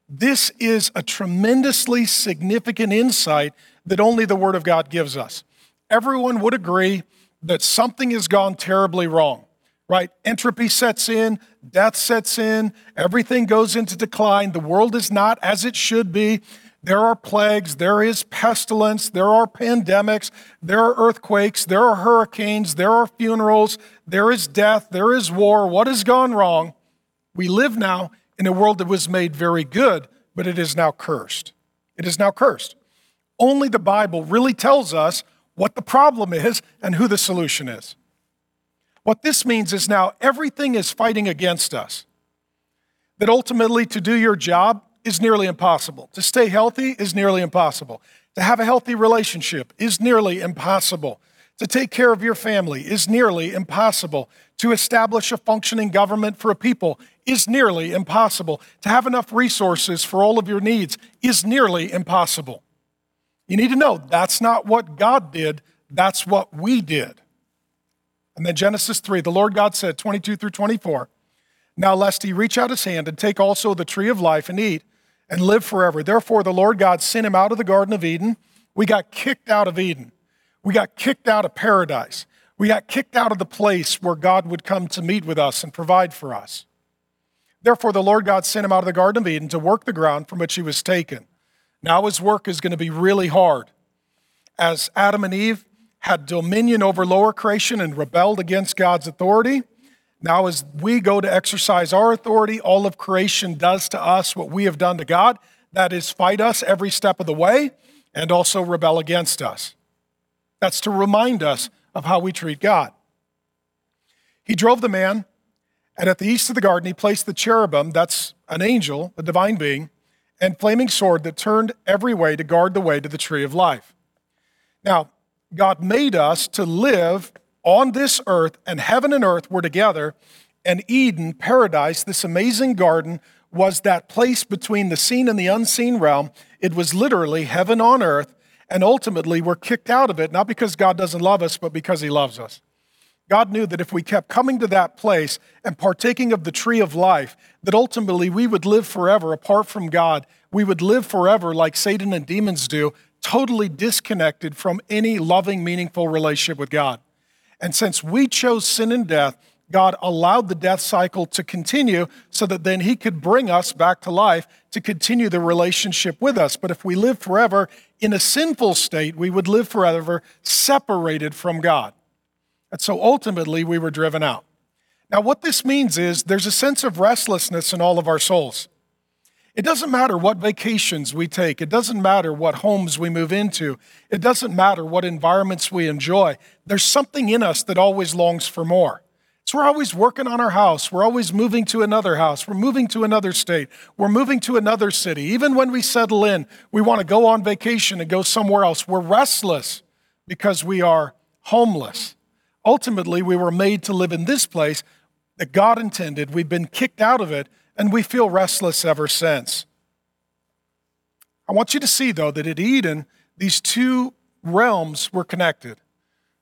This 0.08 0.50
is 0.60 0.92
a 0.96 1.04
tremendously 1.04 2.06
significant 2.06 2.94
insight 2.94 3.54
that 3.86 4.00
only 4.00 4.24
the 4.24 4.38
word 4.38 4.56
of 4.56 4.64
God 4.64 4.90
gives 4.90 5.18
us. 5.18 5.44
Everyone 5.90 6.40
would 6.40 6.54
agree 6.54 7.04
that 7.42 7.62
something 7.62 8.12
has 8.12 8.30
gone 8.30 8.56
terribly 8.56 9.08
wrong. 9.08 9.44
Right? 9.90 10.10
Entropy 10.24 10.70
sets 10.70 11.10
in, 11.10 11.38
death 11.70 11.98
sets 11.98 12.40
in, 12.40 12.72
everything 12.96 13.46
goes 13.46 13.76
into 13.76 13.98
decline. 13.98 14.54
The 14.54 14.62
world 14.62 14.96
is 14.96 15.12
not 15.12 15.38
as 15.42 15.66
it 15.66 15.76
should 15.76 16.14
be. 16.14 16.42
There 16.86 17.00
are 17.00 17.16
plagues, 17.16 17.78
there 17.78 18.04
is 18.04 18.24
pestilence, 18.24 19.10
there 19.10 19.30
are 19.30 19.48
pandemics, 19.48 20.32
there 20.62 20.80
are 20.80 20.94
earthquakes, 20.98 21.64
there 21.64 21.82
are 21.82 21.96
hurricanes, 21.96 22.76
there 22.76 22.92
are 22.92 23.08
funerals, 23.08 23.78
there 24.06 24.30
is 24.30 24.48
death, 24.48 24.90
there 24.92 25.14
is 25.14 25.32
war. 25.32 25.66
What 25.66 25.88
has 25.88 26.04
gone 26.04 26.34
wrong? 26.34 26.74
We 27.34 27.48
live 27.48 27.78
now 27.78 28.12
in 28.38 28.48
a 28.48 28.52
world 28.52 28.80
that 28.80 28.88
was 28.88 29.08
made 29.08 29.34
very 29.34 29.64
good, 29.64 30.10
but 30.36 30.46
it 30.46 30.60
is 30.60 30.76
now 30.76 30.92
cursed. 30.92 31.54
It 31.98 32.06
is 32.06 32.20
now 32.20 32.32
cursed. 32.32 32.76
Only 33.40 33.70
the 33.70 33.80
Bible 33.80 34.26
really 34.26 34.54
tells 34.54 34.94
us 34.94 35.24
what 35.56 35.76
the 35.76 35.82
problem 35.82 36.34
is 36.34 36.62
and 36.82 36.96
who 36.96 37.08
the 37.08 37.18
solution 37.18 37.70
is. 37.70 37.96
What 39.04 39.22
this 39.22 39.46
means 39.46 39.72
is 39.72 39.88
now 39.88 40.14
everything 40.20 40.76
is 40.76 40.92
fighting 40.92 41.30
against 41.30 41.74
us. 41.74 42.06
That 43.20 43.30
ultimately, 43.30 43.86
to 43.86 44.02
do 44.02 44.16
your 44.16 44.36
job, 44.36 44.84
is 45.04 45.22
nearly 45.22 45.48
impossible. 45.48 46.10
To 46.14 46.22
stay 46.22 46.48
healthy 46.48 46.92
is 46.92 47.14
nearly 47.14 47.42
impossible. 47.42 48.02
To 48.36 48.42
have 48.42 48.60
a 48.60 48.66
healthy 48.66 48.96
relationship 48.96 49.74
is 49.78 50.00
nearly 50.00 50.42
impossible. 50.42 51.20
To 51.60 51.68
take 51.68 51.92
care 51.92 52.12
of 52.12 52.24
your 52.24 52.36
family 52.36 52.82
is 52.82 53.08
nearly 53.08 53.54
impossible. 53.54 54.30
To 54.58 54.72
establish 54.72 55.32
a 55.32 55.38
functioning 55.38 55.90
government 55.90 56.38
for 56.38 56.50
a 56.50 56.56
people 56.56 57.00
is 57.26 57.48
nearly 57.48 57.92
impossible. 57.92 58.62
To 58.82 58.90
have 58.90 59.06
enough 59.06 59.32
resources 59.32 60.04
for 60.04 60.24
all 60.24 60.40
of 60.40 60.48
your 60.48 60.62
needs 60.62 60.98
is 61.22 61.46
nearly 61.46 61.92
impossible. 61.92 62.64
You 63.48 63.58
need 63.58 63.70
to 63.70 63.76
know 63.76 63.98
that's 63.98 64.42
not 64.42 64.66
what 64.66 64.96
God 64.96 65.32
did, 65.32 65.62
that's 65.90 66.26
what 66.26 66.54
we 66.54 66.82
did. 66.82 67.22
And 68.36 68.46
then 68.46 68.56
Genesis 68.56 69.00
3, 69.00 69.22
the 69.22 69.32
Lord 69.32 69.54
God 69.54 69.76
said, 69.76 69.98
22 69.98 70.38
through 70.38 70.50
24, 70.50 71.10
Now 71.78 71.94
lest 71.94 72.24
he 72.24 72.34
reach 72.34 72.58
out 72.58 72.72
his 72.72 72.84
hand 72.84 73.08
and 73.08 73.18
take 73.18 73.40
also 73.40 73.74
the 73.74 73.86
tree 73.86 74.10
of 74.10 74.20
life 74.20 74.50
and 74.50 74.60
eat, 74.60 74.84
and 75.30 75.42
live 75.42 75.64
forever. 75.64 76.04
Therefore, 76.04 76.44
the 76.44 76.54
Lord 76.54 76.78
God 76.78 77.02
sent 77.02 77.26
him 77.26 77.36
out 77.36 77.52
of 77.52 77.58
the 77.58 77.64
Garden 77.64 77.94
of 77.94 78.04
Eden. 78.04 78.38
We 78.76 78.86
got 78.86 79.12
kicked 79.12 79.50
out 79.50 79.68
of 79.68 79.80
Eden. 79.80 80.12
We 80.64 80.74
got 80.74 80.96
kicked 80.96 81.28
out 81.28 81.46
of 81.46 81.56
paradise. 81.56 82.26
We 82.58 82.68
got 82.68 82.88
kicked 82.88 83.16
out 83.16 83.32
of 83.32 83.38
the 83.38 83.46
place 83.46 84.02
where 84.02 84.16
God 84.16 84.46
would 84.48 84.64
come 84.64 84.88
to 84.90 85.02
meet 85.02 85.26
with 85.26 85.38
us 85.38 85.64
and 85.64 85.74
provide 85.74 86.14
for 86.14 86.34
us. 86.34 86.66
Therefore, 87.62 87.92
the 87.92 88.04
Lord 88.04 88.26
God 88.26 88.46
sent 88.46 88.66
him 88.66 88.72
out 88.72 88.80
of 88.80 88.86
the 88.86 88.94
Garden 88.94 89.24
of 89.24 89.28
Eden 89.28 89.50
to 89.50 89.60
work 89.60 89.86
the 89.86 89.94
ground 89.94 90.28
from 90.28 90.40
which 90.40 90.56
he 90.56 90.62
was 90.62 90.84
taken. 90.84 91.28
Now 91.82 92.06
his 92.06 92.22
work 92.22 92.48
is 92.48 92.62
going 92.62 92.72
to 92.72 92.78
be 92.78 92.90
really 92.90 93.28
hard. 93.28 93.72
As 94.58 94.90
Adam 94.96 95.24
and 95.24 95.34
Eve 95.34 95.66
had 96.00 96.26
dominion 96.26 96.84
over 96.84 97.06
lower 97.06 97.34
creation 97.34 97.82
and 97.82 97.98
rebelled 97.98 98.40
against 98.40 98.76
God's 98.76 99.08
authority, 99.08 99.64
now, 100.24 100.48
as 100.48 100.64
we 100.82 101.02
go 101.02 101.20
to 101.22 101.32
exercise 101.32 101.94
our 101.94 102.14
authority, 102.14 102.60
all 102.60 102.88
of 102.88 102.98
creation 102.98 103.56
does 103.56 103.90
to 103.90 104.02
us 104.02 104.36
what 104.36 104.50
we 104.50 104.64
have 104.64 104.78
done 104.78 104.98
to 104.98 105.06
God 105.06 105.38
that 105.74 105.92
is, 105.92 106.10
fight 106.10 106.40
us 106.40 106.64
every 106.64 106.90
step 106.90 107.20
of 107.20 107.26
the 107.26 107.34
way 107.34 107.72
and 108.14 108.32
also 108.32 108.62
rebel 108.62 109.00
against 109.00 109.42
us. 109.42 109.76
That's 110.62 110.80
to 110.82 110.92
remind 110.92 111.44
us 111.44 111.70
of 111.94 112.06
how 112.06 112.20
we 112.20 112.32
treat 112.32 112.60
God. 112.60 112.94
He 114.44 114.56
drove 114.56 114.82
the 114.82 114.90
man, 114.90 115.26
and 115.98 116.08
at 116.08 116.20
the 116.20 116.28
east 116.28 116.50
of 116.50 116.56
the 116.56 116.62
garden, 116.62 116.88
he 116.88 116.94
placed 116.94 117.26
the 117.26 117.34
cherubim, 117.34 117.92
that's 117.92 118.34
an 118.48 118.62
angel, 118.62 119.14
a 119.18 119.24
divine 119.24 119.56
being, 119.56 119.90
and 120.40 120.60
flaming 120.60 120.90
sword 120.90 121.24
that 121.24 121.38
turned 121.38 121.74
every 121.88 122.14
way 122.14 122.36
to 122.36 122.44
guard 122.44 122.74
the 122.74 122.82
way 122.82 123.00
to 123.00 123.10
the 123.10 123.18
tree 123.18 123.44
of 123.44 123.54
life. 123.54 123.96
Now, 124.84 125.12
God 125.56 125.84
made 125.84 126.16
us 126.16 126.48
to 126.50 126.66
live 126.66 127.32
on 127.64 127.92
this 127.92 128.22
earth, 128.28 128.58
and 128.66 128.80
heaven 128.80 129.14
and 129.14 129.24
earth 129.24 129.50
were 129.50 129.62
together, 129.62 130.16
and 130.66 130.84
Eden, 130.88 131.34
paradise, 131.34 132.04
this 132.04 132.24
amazing 132.24 132.74
garden, 132.74 133.20
was 133.52 133.82
that 133.82 134.10
place 134.10 134.44
between 134.44 134.90
the 134.90 134.98
seen 134.98 135.30
and 135.30 135.38
the 135.38 135.48
unseen 135.48 135.98
realm. 135.98 136.32
It 136.60 136.74
was 136.74 136.94
literally 136.94 137.44
heaven 137.44 137.80
on 137.80 138.02
earth, 138.02 138.34
and 138.70 138.84
ultimately 138.84 139.42
we're 139.42 139.56
kicked 139.56 139.90
out 139.90 140.10
of 140.10 140.20
it, 140.20 140.32
not 140.32 140.48
because 140.48 140.76
God 140.76 140.98
doesn't 140.98 141.22
love 141.22 141.44
us, 141.44 141.58
but 141.58 141.72
because 141.72 142.02
He 142.02 142.10
loves 142.10 142.40
us. 142.40 142.62
God 143.30 143.52
knew 143.52 143.66
that 143.68 143.80
if 143.80 143.94
we 143.94 144.04
kept 144.04 144.28
coming 144.28 144.60
to 144.60 144.68
that 144.68 144.98
place 144.98 145.40
and 145.64 145.78
partaking 145.78 146.34
of 146.34 146.44
the 146.44 146.52
tree 146.52 146.80
of 146.80 146.94
life, 146.94 147.38
that 147.64 147.74
ultimately 147.74 148.30
we 148.30 148.48
would 148.48 148.66
live 148.66 148.86
forever 148.86 149.32
apart 149.32 149.68
from 149.68 149.90
God. 149.90 150.28
We 150.52 150.64
would 150.64 150.82
live 150.82 151.06
forever 151.06 151.54
like 151.54 151.76
Satan 151.76 152.12
and 152.12 152.26
demons 152.26 152.68
do, 152.68 152.94
totally 153.22 153.70
disconnected 153.70 154.58
from 154.58 154.82
any 154.90 155.20
loving, 155.20 155.64
meaningful 155.64 156.10
relationship 156.10 156.58
with 156.58 156.70
God. 156.70 157.00
And 157.64 157.74
since 157.74 158.04
we 158.04 158.28
chose 158.28 158.68
sin 158.68 158.92
and 158.92 159.08
death, 159.08 159.38
God 159.72 159.96
allowed 160.02 160.50
the 160.50 160.54
death 160.54 160.82
cycle 160.82 161.26
to 161.28 161.46
continue 161.46 162.08
so 162.30 162.46
that 162.46 162.66
then 162.66 162.82
He 162.82 162.98
could 162.98 163.22
bring 163.22 163.50
us 163.50 163.72
back 163.72 164.02
to 164.02 164.12
life 164.12 164.46
to 164.72 164.82
continue 164.82 165.30
the 165.30 165.40
relationship 165.40 166.18
with 166.20 166.38
us. 166.38 166.58
But 166.58 166.72
if 166.72 166.84
we 166.84 166.96
live 166.96 167.20
forever 167.20 167.70
in 168.02 168.12
a 168.12 168.20
sinful 168.20 168.76
state, 168.76 169.16
we 169.16 169.30
would 169.30 169.48
live 169.48 169.70
forever 169.70 170.22
separated 170.42 171.34
from 171.34 171.62
God. 171.62 171.94
And 172.70 172.82
so 172.82 173.02
ultimately, 173.02 173.64
we 173.64 173.78
were 173.78 173.92
driven 173.92 174.24
out. 174.24 174.44
Now, 175.10 175.22
what 175.22 175.42
this 175.42 175.64
means 175.64 175.98
is 175.98 176.24
there's 176.24 176.46
a 176.46 176.52
sense 176.52 176.84
of 176.84 177.00
restlessness 177.00 177.72
in 177.72 177.80
all 177.80 177.98
of 177.98 178.10
our 178.10 178.20
souls. 178.20 178.68
It 179.56 179.64
doesn't 179.64 179.92
matter 179.92 180.18
what 180.18 180.38
vacations 180.38 181.14
we 181.14 181.28
take. 181.28 181.62
It 181.62 181.70
doesn't 181.70 182.02
matter 182.02 182.34
what 182.34 182.56
homes 182.56 182.98
we 182.98 183.10
move 183.10 183.32
into. 183.32 183.78
It 184.10 184.20
doesn't 184.20 184.56
matter 184.56 184.84
what 184.84 185.06
environments 185.06 185.72
we 185.72 185.88
enjoy. 185.88 186.38
There's 186.66 186.84
something 186.84 187.30
in 187.30 187.44
us 187.44 187.62
that 187.64 187.78
always 187.78 188.16
longs 188.16 188.48
for 188.48 188.66
more. 188.66 189.04
So 189.46 189.60
we're 189.60 189.66
always 189.66 189.94
working 189.94 190.26
on 190.26 190.42
our 190.42 190.52
house. 190.52 190.92
We're 190.92 191.04
always 191.04 191.32
moving 191.32 191.66
to 191.66 191.84
another 191.84 192.16
house. 192.16 192.48
We're 192.48 192.56
moving 192.56 192.88
to 192.90 193.04
another 193.04 193.32
state. 193.32 193.68
We're 193.96 194.08
moving 194.08 194.40
to 194.42 194.58
another 194.58 194.90
city. 194.90 195.24
Even 195.24 195.54
when 195.54 195.72
we 195.72 195.84
settle 195.84 196.26
in, 196.26 196.48
we 196.72 196.82
want 196.82 197.02
to 197.02 197.06
go 197.06 197.28
on 197.28 197.44
vacation 197.44 198.02
and 198.02 198.10
go 198.10 198.24
somewhere 198.24 198.64
else. 198.64 198.88
We're 198.88 199.02
restless 199.02 199.84
because 200.28 200.64
we 200.64 200.82
are 200.82 201.14
homeless. 201.42 202.16
Ultimately, 202.66 203.22
we 203.22 203.36
were 203.36 203.52
made 203.52 203.84
to 203.84 203.94
live 203.94 204.14
in 204.14 204.26
this 204.26 204.48
place 204.48 204.82
that 205.38 205.52
God 205.52 205.78
intended. 205.78 206.34
We've 206.34 206.50
been 206.50 206.66
kicked 206.66 207.02
out 207.02 207.22
of 207.22 207.32
it 207.32 207.50
and 207.76 207.92
we 207.92 208.04
feel 208.04 208.30
restless 208.30 208.86
ever 208.86 209.08
since. 209.08 209.66
I 211.48 211.54
want 211.54 211.74
you 211.74 211.80
to 211.80 211.88
see, 211.88 212.12
though, 212.12 212.32
that 212.32 212.48
at 212.48 212.60
Eden, 212.60 213.06
these 213.38 213.60
two 213.60 214.14
realms 214.44 215.12
were 215.12 215.24
connected 215.24 215.78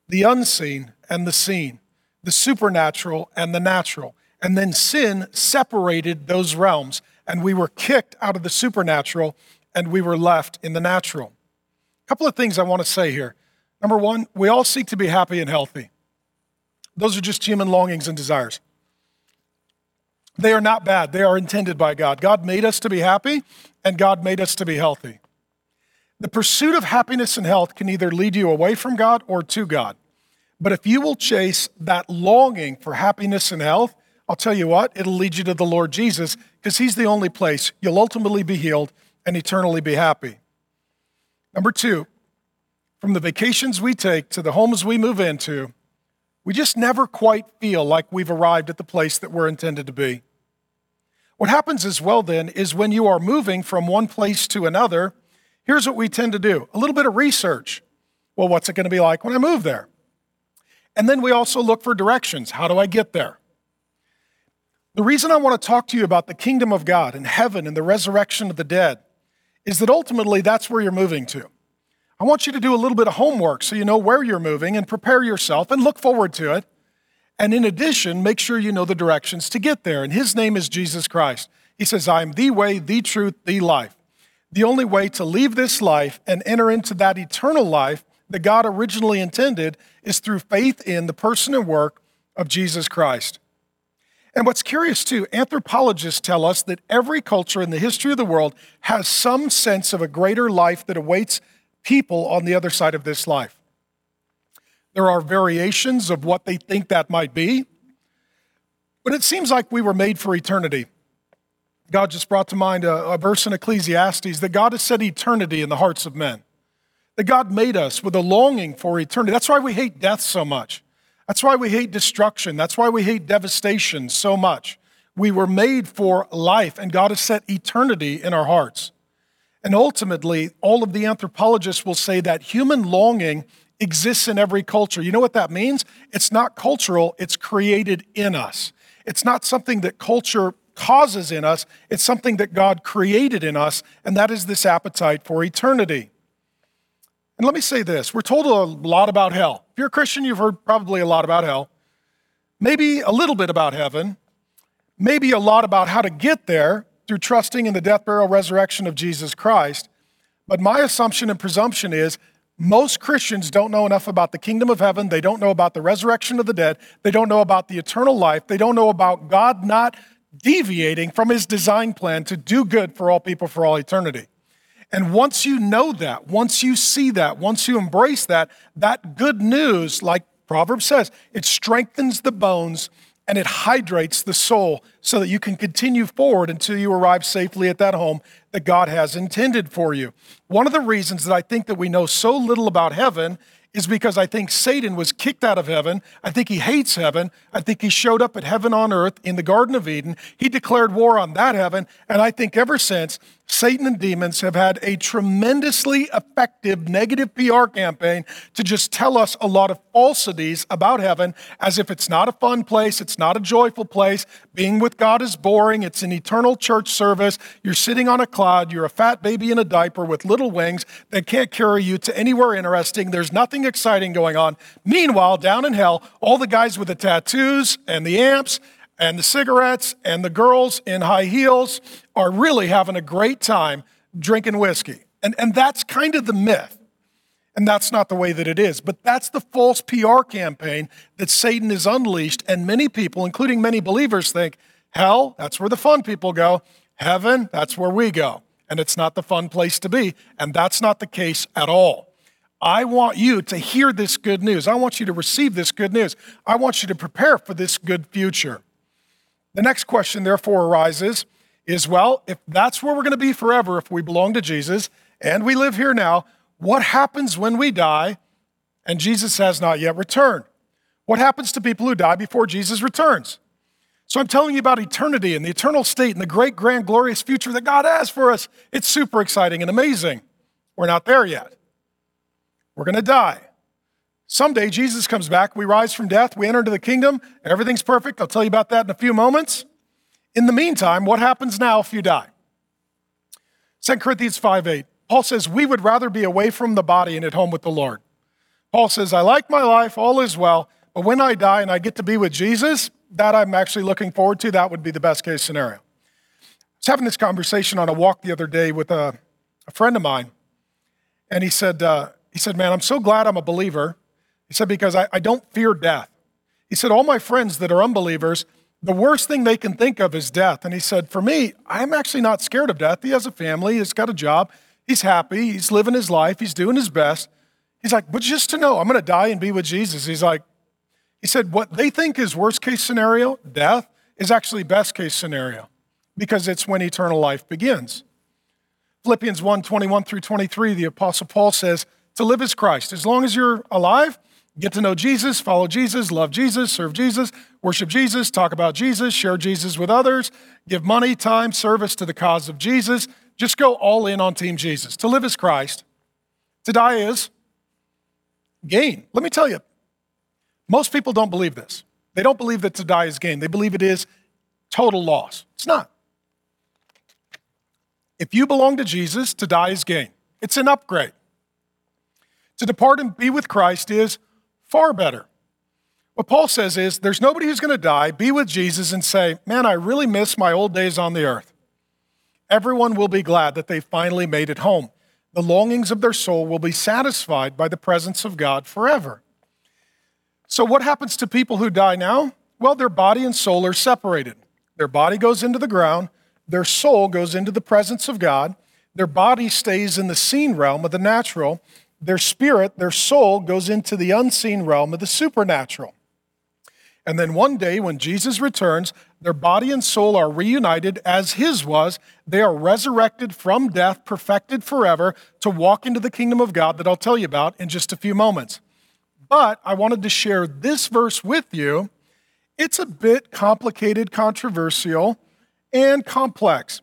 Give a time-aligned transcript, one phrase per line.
[0.07, 1.79] the unseen and the seen,
[2.21, 4.13] the supernatural and the natural.
[4.41, 9.37] And then sin separated those realms, and we were kicked out of the supernatural
[9.73, 11.31] and we were left in the natural.
[12.05, 13.35] A couple of things I want to say here.
[13.81, 15.91] Number one, we all seek to be happy and healthy.
[16.97, 18.59] Those are just human longings and desires.
[20.41, 22.19] They are not bad, they are intended by God.
[22.19, 23.43] God made us to be happy,
[23.83, 25.19] and God made us to be healthy.
[26.19, 29.67] The pursuit of happiness and health can either lead you away from God or to
[29.67, 29.97] God.
[30.59, 33.93] But if you will chase that longing for happiness and health,
[34.27, 37.29] I'll tell you what, it'll lead you to the Lord Jesus because He's the only
[37.29, 38.91] place you'll ultimately be healed
[39.27, 40.39] and eternally be happy.
[41.53, 42.07] Number two,
[42.99, 45.73] from the vacations we take to the homes we move into,
[46.43, 49.93] we just never quite feel like we've arrived at the place that we're intended to
[49.93, 50.23] be.
[51.41, 55.15] What happens as well then is when you are moving from one place to another,
[55.63, 57.81] here's what we tend to do a little bit of research.
[58.35, 59.89] Well, what's it going to be like when I move there?
[60.95, 62.51] And then we also look for directions.
[62.51, 63.39] How do I get there?
[64.93, 67.65] The reason I want to talk to you about the kingdom of God and heaven
[67.65, 68.99] and the resurrection of the dead
[69.65, 71.49] is that ultimately that's where you're moving to.
[72.19, 74.39] I want you to do a little bit of homework so you know where you're
[74.39, 76.65] moving and prepare yourself and look forward to it.
[77.39, 80.03] And in addition, make sure you know the directions to get there.
[80.03, 81.49] And his name is Jesus Christ.
[81.77, 83.95] He says, I am the way, the truth, the life.
[84.51, 88.65] The only way to leave this life and enter into that eternal life that God
[88.65, 92.01] originally intended is through faith in the person and work
[92.35, 93.39] of Jesus Christ.
[94.33, 98.25] And what's curious too, anthropologists tell us that every culture in the history of the
[98.25, 101.41] world has some sense of a greater life that awaits
[101.83, 103.57] people on the other side of this life.
[104.93, 107.65] There are variations of what they think that might be,
[109.03, 110.85] but it seems like we were made for eternity.
[111.91, 115.61] God just brought to mind a, a, verse in Ecclesiastes that God has set eternity
[115.61, 116.43] in the hearts of men.
[117.17, 119.31] That God made us with a longing for eternity.
[119.31, 120.83] That's why we hate death so much.
[121.27, 122.55] That's why we hate destruction.
[122.55, 124.79] That's why we hate devastation so much.
[125.17, 128.91] We were made for life, and God has set eternity in our hearts.
[129.63, 133.45] And ultimately, all of the anthropologists will say that human longing
[133.81, 135.01] exists in every culture.
[135.01, 135.83] You know what that means?
[136.13, 138.71] It's not cultural, it's created in us.
[139.05, 143.83] It's not something that culture causes in us, it's something that God created in us,
[144.05, 146.11] and that is this appetite for eternity.
[147.37, 149.65] And let me say this we're told a lot about hell.
[149.71, 151.69] If you're a Christian, you've heard probably a lot about hell,
[152.59, 154.15] maybe a little bit about heaven,
[154.97, 158.87] maybe a lot about how to get there, through trusting in the death, burial, resurrection
[158.87, 159.89] of Jesus Christ.
[160.47, 162.17] But my assumption and presumption is
[162.61, 165.09] most Christians don't know enough about the kingdom of heaven.
[165.09, 166.77] They don't know about the resurrection of the dead.
[167.01, 168.45] They don't know about the eternal life.
[168.45, 169.97] They don't know about God not
[170.37, 174.27] deviating from his design plan to do good for all people for all eternity.
[174.91, 179.41] And once you know that, once you see that, once you embrace that, that good
[179.41, 182.91] news, like Proverbs says, it strengthens the bones
[183.27, 187.69] and it hydrates the soul so that you can continue forward until you arrive safely
[187.69, 188.21] at that home
[188.51, 190.13] that God has intended for you.
[190.47, 193.37] One of the reasons that I think that we know so little about heaven
[193.73, 196.01] is because I think Satan was kicked out of heaven.
[196.23, 197.31] I think he hates heaven.
[197.53, 200.17] I think he showed up at heaven on earth in the Garden of Eden.
[200.37, 201.87] He declared war on that heaven.
[202.09, 203.17] And I think ever since,
[203.51, 209.35] Satan and demons have had a tremendously effective negative PR campaign to just tell us
[209.41, 213.35] a lot of falsities about heaven as if it's not a fun place, it's not
[213.35, 214.25] a joyful place.
[214.53, 217.37] Being with God is boring, it's an eternal church service.
[217.61, 220.85] You're sitting on a cloud, you're a fat baby in a diaper with little wings
[221.09, 223.11] that can't carry you to anywhere interesting.
[223.11, 224.55] There's nothing exciting going on.
[224.85, 228.61] Meanwhile, down in hell, all the guys with the tattoos and the amps
[229.01, 231.81] and the cigarettes and the girls in high heels
[232.15, 233.83] are really having a great time
[234.17, 235.05] drinking whiskey.
[235.23, 236.77] And, and that's kind of the myth.
[237.55, 238.79] And that's not the way that it is.
[238.79, 240.87] But that's the false PR campaign
[241.17, 242.43] that Satan has unleashed.
[242.47, 244.57] And many people, including many believers, think
[244.91, 246.61] hell, that's where the fun people go.
[246.95, 248.43] Heaven, that's where we go.
[248.69, 250.13] And it's not the fun place to be.
[250.37, 252.13] And that's not the case at all.
[252.61, 254.67] I want you to hear this good news.
[254.67, 256.15] I want you to receive this good news.
[256.45, 258.61] I want you to prepare for this good future.
[259.53, 261.25] The next question, therefore, arises
[261.65, 264.89] is well, if that's where we're going to be forever, if we belong to Jesus
[265.19, 266.25] and we live here now,
[266.57, 268.17] what happens when we die
[268.85, 270.45] and Jesus has not yet returned?
[271.05, 273.39] What happens to people who die before Jesus returns?
[274.07, 277.21] So I'm telling you about eternity and the eternal state and the great, grand, glorious
[277.21, 278.47] future that God has for us.
[278.71, 280.21] It's super exciting and amazing.
[280.75, 281.53] We're not there yet.
[282.75, 283.39] We're going to die.
[284.33, 288.21] Someday Jesus comes back, we rise from death, we enter into the kingdom, everything's perfect.
[288.21, 289.65] I'll tell you about that in a few moments.
[290.33, 292.29] In the meantime, what happens now if you die?
[293.81, 294.85] 2 Corinthians 5 8.
[295.09, 297.69] Paul says, We would rather be away from the body and at home with the
[297.69, 297.99] Lord.
[298.71, 301.79] Paul says, I like my life, all is well, but when I die and I
[301.79, 304.51] get to be with Jesus, that I'm actually looking forward to.
[304.51, 305.79] That would be the best case scenario.
[305.79, 305.81] I
[306.79, 309.19] was having this conversation on a walk the other day with a,
[309.67, 310.31] a friend of mine,
[311.29, 313.97] and he said, uh, he said, Man, I'm so glad I'm a believer.
[314.51, 316.09] He said, Because I, I don't fear death.
[316.69, 318.43] He said, All my friends that are unbelievers,
[318.83, 320.65] the worst thing they can think of is death.
[320.65, 323.01] And he said, For me, I'm actually not scared of death.
[323.01, 324.51] He has a family, he's got a job,
[324.85, 327.29] he's happy, he's living his life, he's doing his best.
[327.81, 330.05] He's like, But just to know, I'm going to die and be with Jesus.
[330.05, 330.41] He's like,
[331.21, 333.87] he said, what they think is worst case scenario, death,
[334.17, 335.69] is actually best case scenario
[336.17, 338.03] because it's when eternal life begins.
[339.05, 341.85] Philippians 1 21 through 23, the Apostle Paul says,
[342.15, 342.91] To live is Christ.
[342.91, 344.19] As long as you're alive,
[344.59, 349.13] get to know Jesus, follow Jesus, love Jesus, serve Jesus, worship Jesus, talk about Jesus,
[349.13, 350.31] share Jesus with others,
[350.67, 353.07] give money, time, service to the cause of Jesus.
[353.37, 354.97] Just go all in on Team Jesus.
[354.97, 355.83] To live is Christ,
[356.65, 357.29] to die is
[358.67, 359.07] gain.
[359.13, 359.59] Let me tell you,
[360.67, 361.83] most people don't believe this.
[362.13, 363.39] They don't believe that to die is gain.
[363.39, 364.05] They believe it is
[364.69, 365.45] total loss.
[365.55, 365.89] It's not.
[368.19, 370.09] If you belong to Jesus, to die is gain.
[370.41, 371.13] It's an upgrade.
[372.57, 374.19] To depart and be with Christ is
[374.71, 375.27] far better.
[376.15, 379.37] What Paul says is there's nobody who's going to die, be with Jesus, and say,
[379.45, 381.53] Man, I really miss my old days on the earth.
[382.49, 384.89] Everyone will be glad that they finally made it home.
[385.33, 389.23] The longings of their soul will be satisfied by the presence of God forever.
[390.47, 392.33] So, what happens to people who die now?
[392.59, 394.35] Well, their body and soul are separated.
[394.75, 396.09] Their body goes into the ground,
[396.47, 398.55] their soul goes into the presence of God,
[398.93, 401.61] their body stays in the seen realm of the natural,
[402.01, 405.93] their spirit, their soul goes into the unseen realm of the supernatural.
[407.05, 411.65] And then one day, when Jesus returns, their body and soul are reunited as his
[411.65, 411.99] was.
[412.27, 416.87] They are resurrected from death, perfected forever, to walk into the kingdom of God that
[416.87, 418.59] I'll tell you about in just a few moments.
[419.29, 421.89] But I wanted to share this verse with you.
[422.57, 425.17] It's a bit complicated, controversial,
[425.73, 426.81] and complex.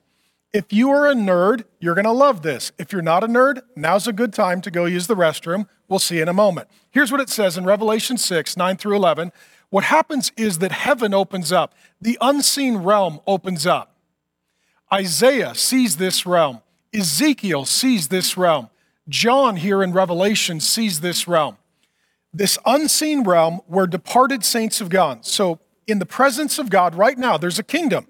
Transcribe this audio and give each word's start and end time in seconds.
If 0.52 0.72
you 0.72 0.90
are 0.90 1.06
a 1.06 1.14
nerd, 1.14 1.64
you're 1.78 1.94
going 1.94 2.04
to 2.04 2.12
love 2.12 2.42
this. 2.42 2.72
If 2.78 2.92
you're 2.92 3.02
not 3.02 3.22
a 3.22 3.26
nerd, 3.26 3.60
now's 3.76 4.06
a 4.06 4.12
good 4.12 4.32
time 4.32 4.60
to 4.62 4.70
go 4.70 4.86
use 4.86 5.06
the 5.06 5.14
restroom. 5.14 5.68
We'll 5.88 5.98
see 5.98 6.20
in 6.20 6.28
a 6.28 6.32
moment. 6.32 6.68
Here's 6.90 7.12
what 7.12 7.20
it 7.20 7.28
says 7.28 7.58
in 7.58 7.64
Revelation 7.64 8.16
6 8.16 8.56
9 8.56 8.76
through 8.76 8.96
11. 8.96 9.32
What 9.70 9.84
happens 9.84 10.32
is 10.36 10.58
that 10.58 10.72
heaven 10.72 11.12
opens 11.12 11.52
up, 11.52 11.74
the 12.00 12.16
unseen 12.20 12.78
realm 12.78 13.20
opens 13.26 13.66
up. 13.66 13.94
Isaiah 14.92 15.54
sees 15.54 15.98
this 15.98 16.24
realm, 16.24 16.62
Ezekiel 16.94 17.66
sees 17.66 18.08
this 18.08 18.38
realm, 18.38 18.70
John 19.08 19.56
here 19.56 19.82
in 19.82 19.92
Revelation 19.92 20.60
sees 20.60 21.00
this 21.00 21.28
realm 21.28 21.58
this 22.32 22.58
unseen 22.66 23.22
realm 23.22 23.60
where 23.66 23.86
departed 23.86 24.44
saints 24.44 24.78
have 24.78 24.88
gone. 24.88 25.22
So, 25.22 25.60
in 25.86 25.98
the 25.98 26.06
presence 26.06 26.58
of 26.58 26.68
God 26.68 26.94
right 26.94 27.16
now, 27.16 27.38
there's 27.38 27.58
a 27.58 27.62
kingdom. 27.62 28.06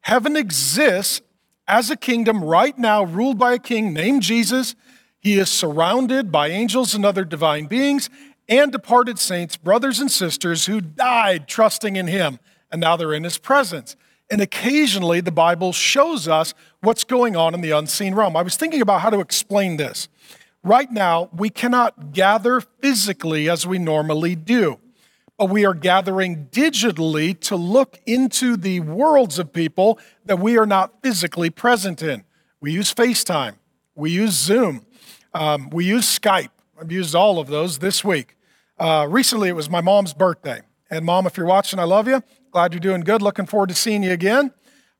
Heaven 0.00 0.36
exists 0.36 1.20
as 1.68 1.90
a 1.90 1.96
kingdom 1.96 2.42
right 2.42 2.76
now, 2.76 3.04
ruled 3.04 3.38
by 3.38 3.52
a 3.52 3.58
king 3.58 3.92
named 3.92 4.22
Jesus. 4.22 4.74
He 5.20 5.38
is 5.38 5.50
surrounded 5.50 6.32
by 6.32 6.48
angels 6.48 6.94
and 6.94 7.04
other 7.04 7.24
divine 7.24 7.66
beings 7.66 8.08
and 8.48 8.72
departed 8.72 9.18
saints, 9.18 9.56
brothers 9.56 10.00
and 10.00 10.10
sisters 10.10 10.66
who 10.66 10.80
died 10.80 11.46
trusting 11.46 11.96
in 11.96 12.06
him, 12.06 12.40
and 12.72 12.80
now 12.80 12.96
they're 12.96 13.12
in 13.12 13.24
his 13.24 13.38
presence. 13.38 13.94
And 14.30 14.40
occasionally, 14.40 15.20
the 15.20 15.32
Bible 15.32 15.72
shows 15.72 16.26
us 16.26 16.54
what's 16.80 17.04
going 17.04 17.36
on 17.36 17.54
in 17.54 17.60
the 17.60 17.70
unseen 17.70 18.14
realm. 18.14 18.36
I 18.36 18.42
was 18.42 18.56
thinking 18.56 18.82
about 18.82 19.00
how 19.02 19.10
to 19.10 19.20
explain 19.20 19.76
this. 19.76 20.08
Right 20.62 20.90
now, 20.90 21.30
we 21.32 21.50
cannot 21.50 22.12
gather 22.12 22.60
physically 22.60 23.48
as 23.48 23.66
we 23.66 23.78
normally 23.78 24.34
do, 24.34 24.78
we 25.46 25.64
are 25.64 25.74
gathering 25.74 26.48
digitally 26.50 27.38
to 27.40 27.56
look 27.56 28.00
into 28.06 28.56
the 28.56 28.80
worlds 28.80 29.38
of 29.38 29.52
people 29.52 29.98
that 30.24 30.38
we 30.38 30.58
are 30.58 30.66
not 30.66 31.02
physically 31.02 31.50
present 31.50 32.02
in. 32.02 32.24
We 32.60 32.72
use 32.72 32.92
FaceTime, 32.92 33.54
we 33.94 34.10
use 34.10 34.32
Zoom, 34.32 34.84
um, 35.34 35.70
we 35.70 35.84
use 35.84 36.06
Skype. 36.18 36.50
I've 36.80 36.92
used 36.92 37.14
all 37.14 37.38
of 37.38 37.48
those 37.48 37.78
this 37.78 38.04
week. 38.04 38.36
Uh, 38.78 39.06
recently, 39.08 39.48
it 39.48 39.56
was 39.56 39.68
my 39.68 39.80
mom's 39.80 40.14
birthday. 40.14 40.60
And, 40.90 41.04
mom, 41.04 41.26
if 41.26 41.36
you're 41.36 41.46
watching, 41.46 41.78
I 41.78 41.84
love 41.84 42.06
you. 42.06 42.22
Glad 42.52 42.72
you're 42.72 42.80
doing 42.80 43.00
good. 43.02 43.20
Looking 43.20 43.46
forward 43.46 43.68
to 43.68 43.74
seeing 43.74 44.02
you 44.02 44.12
again. 44.12 44.52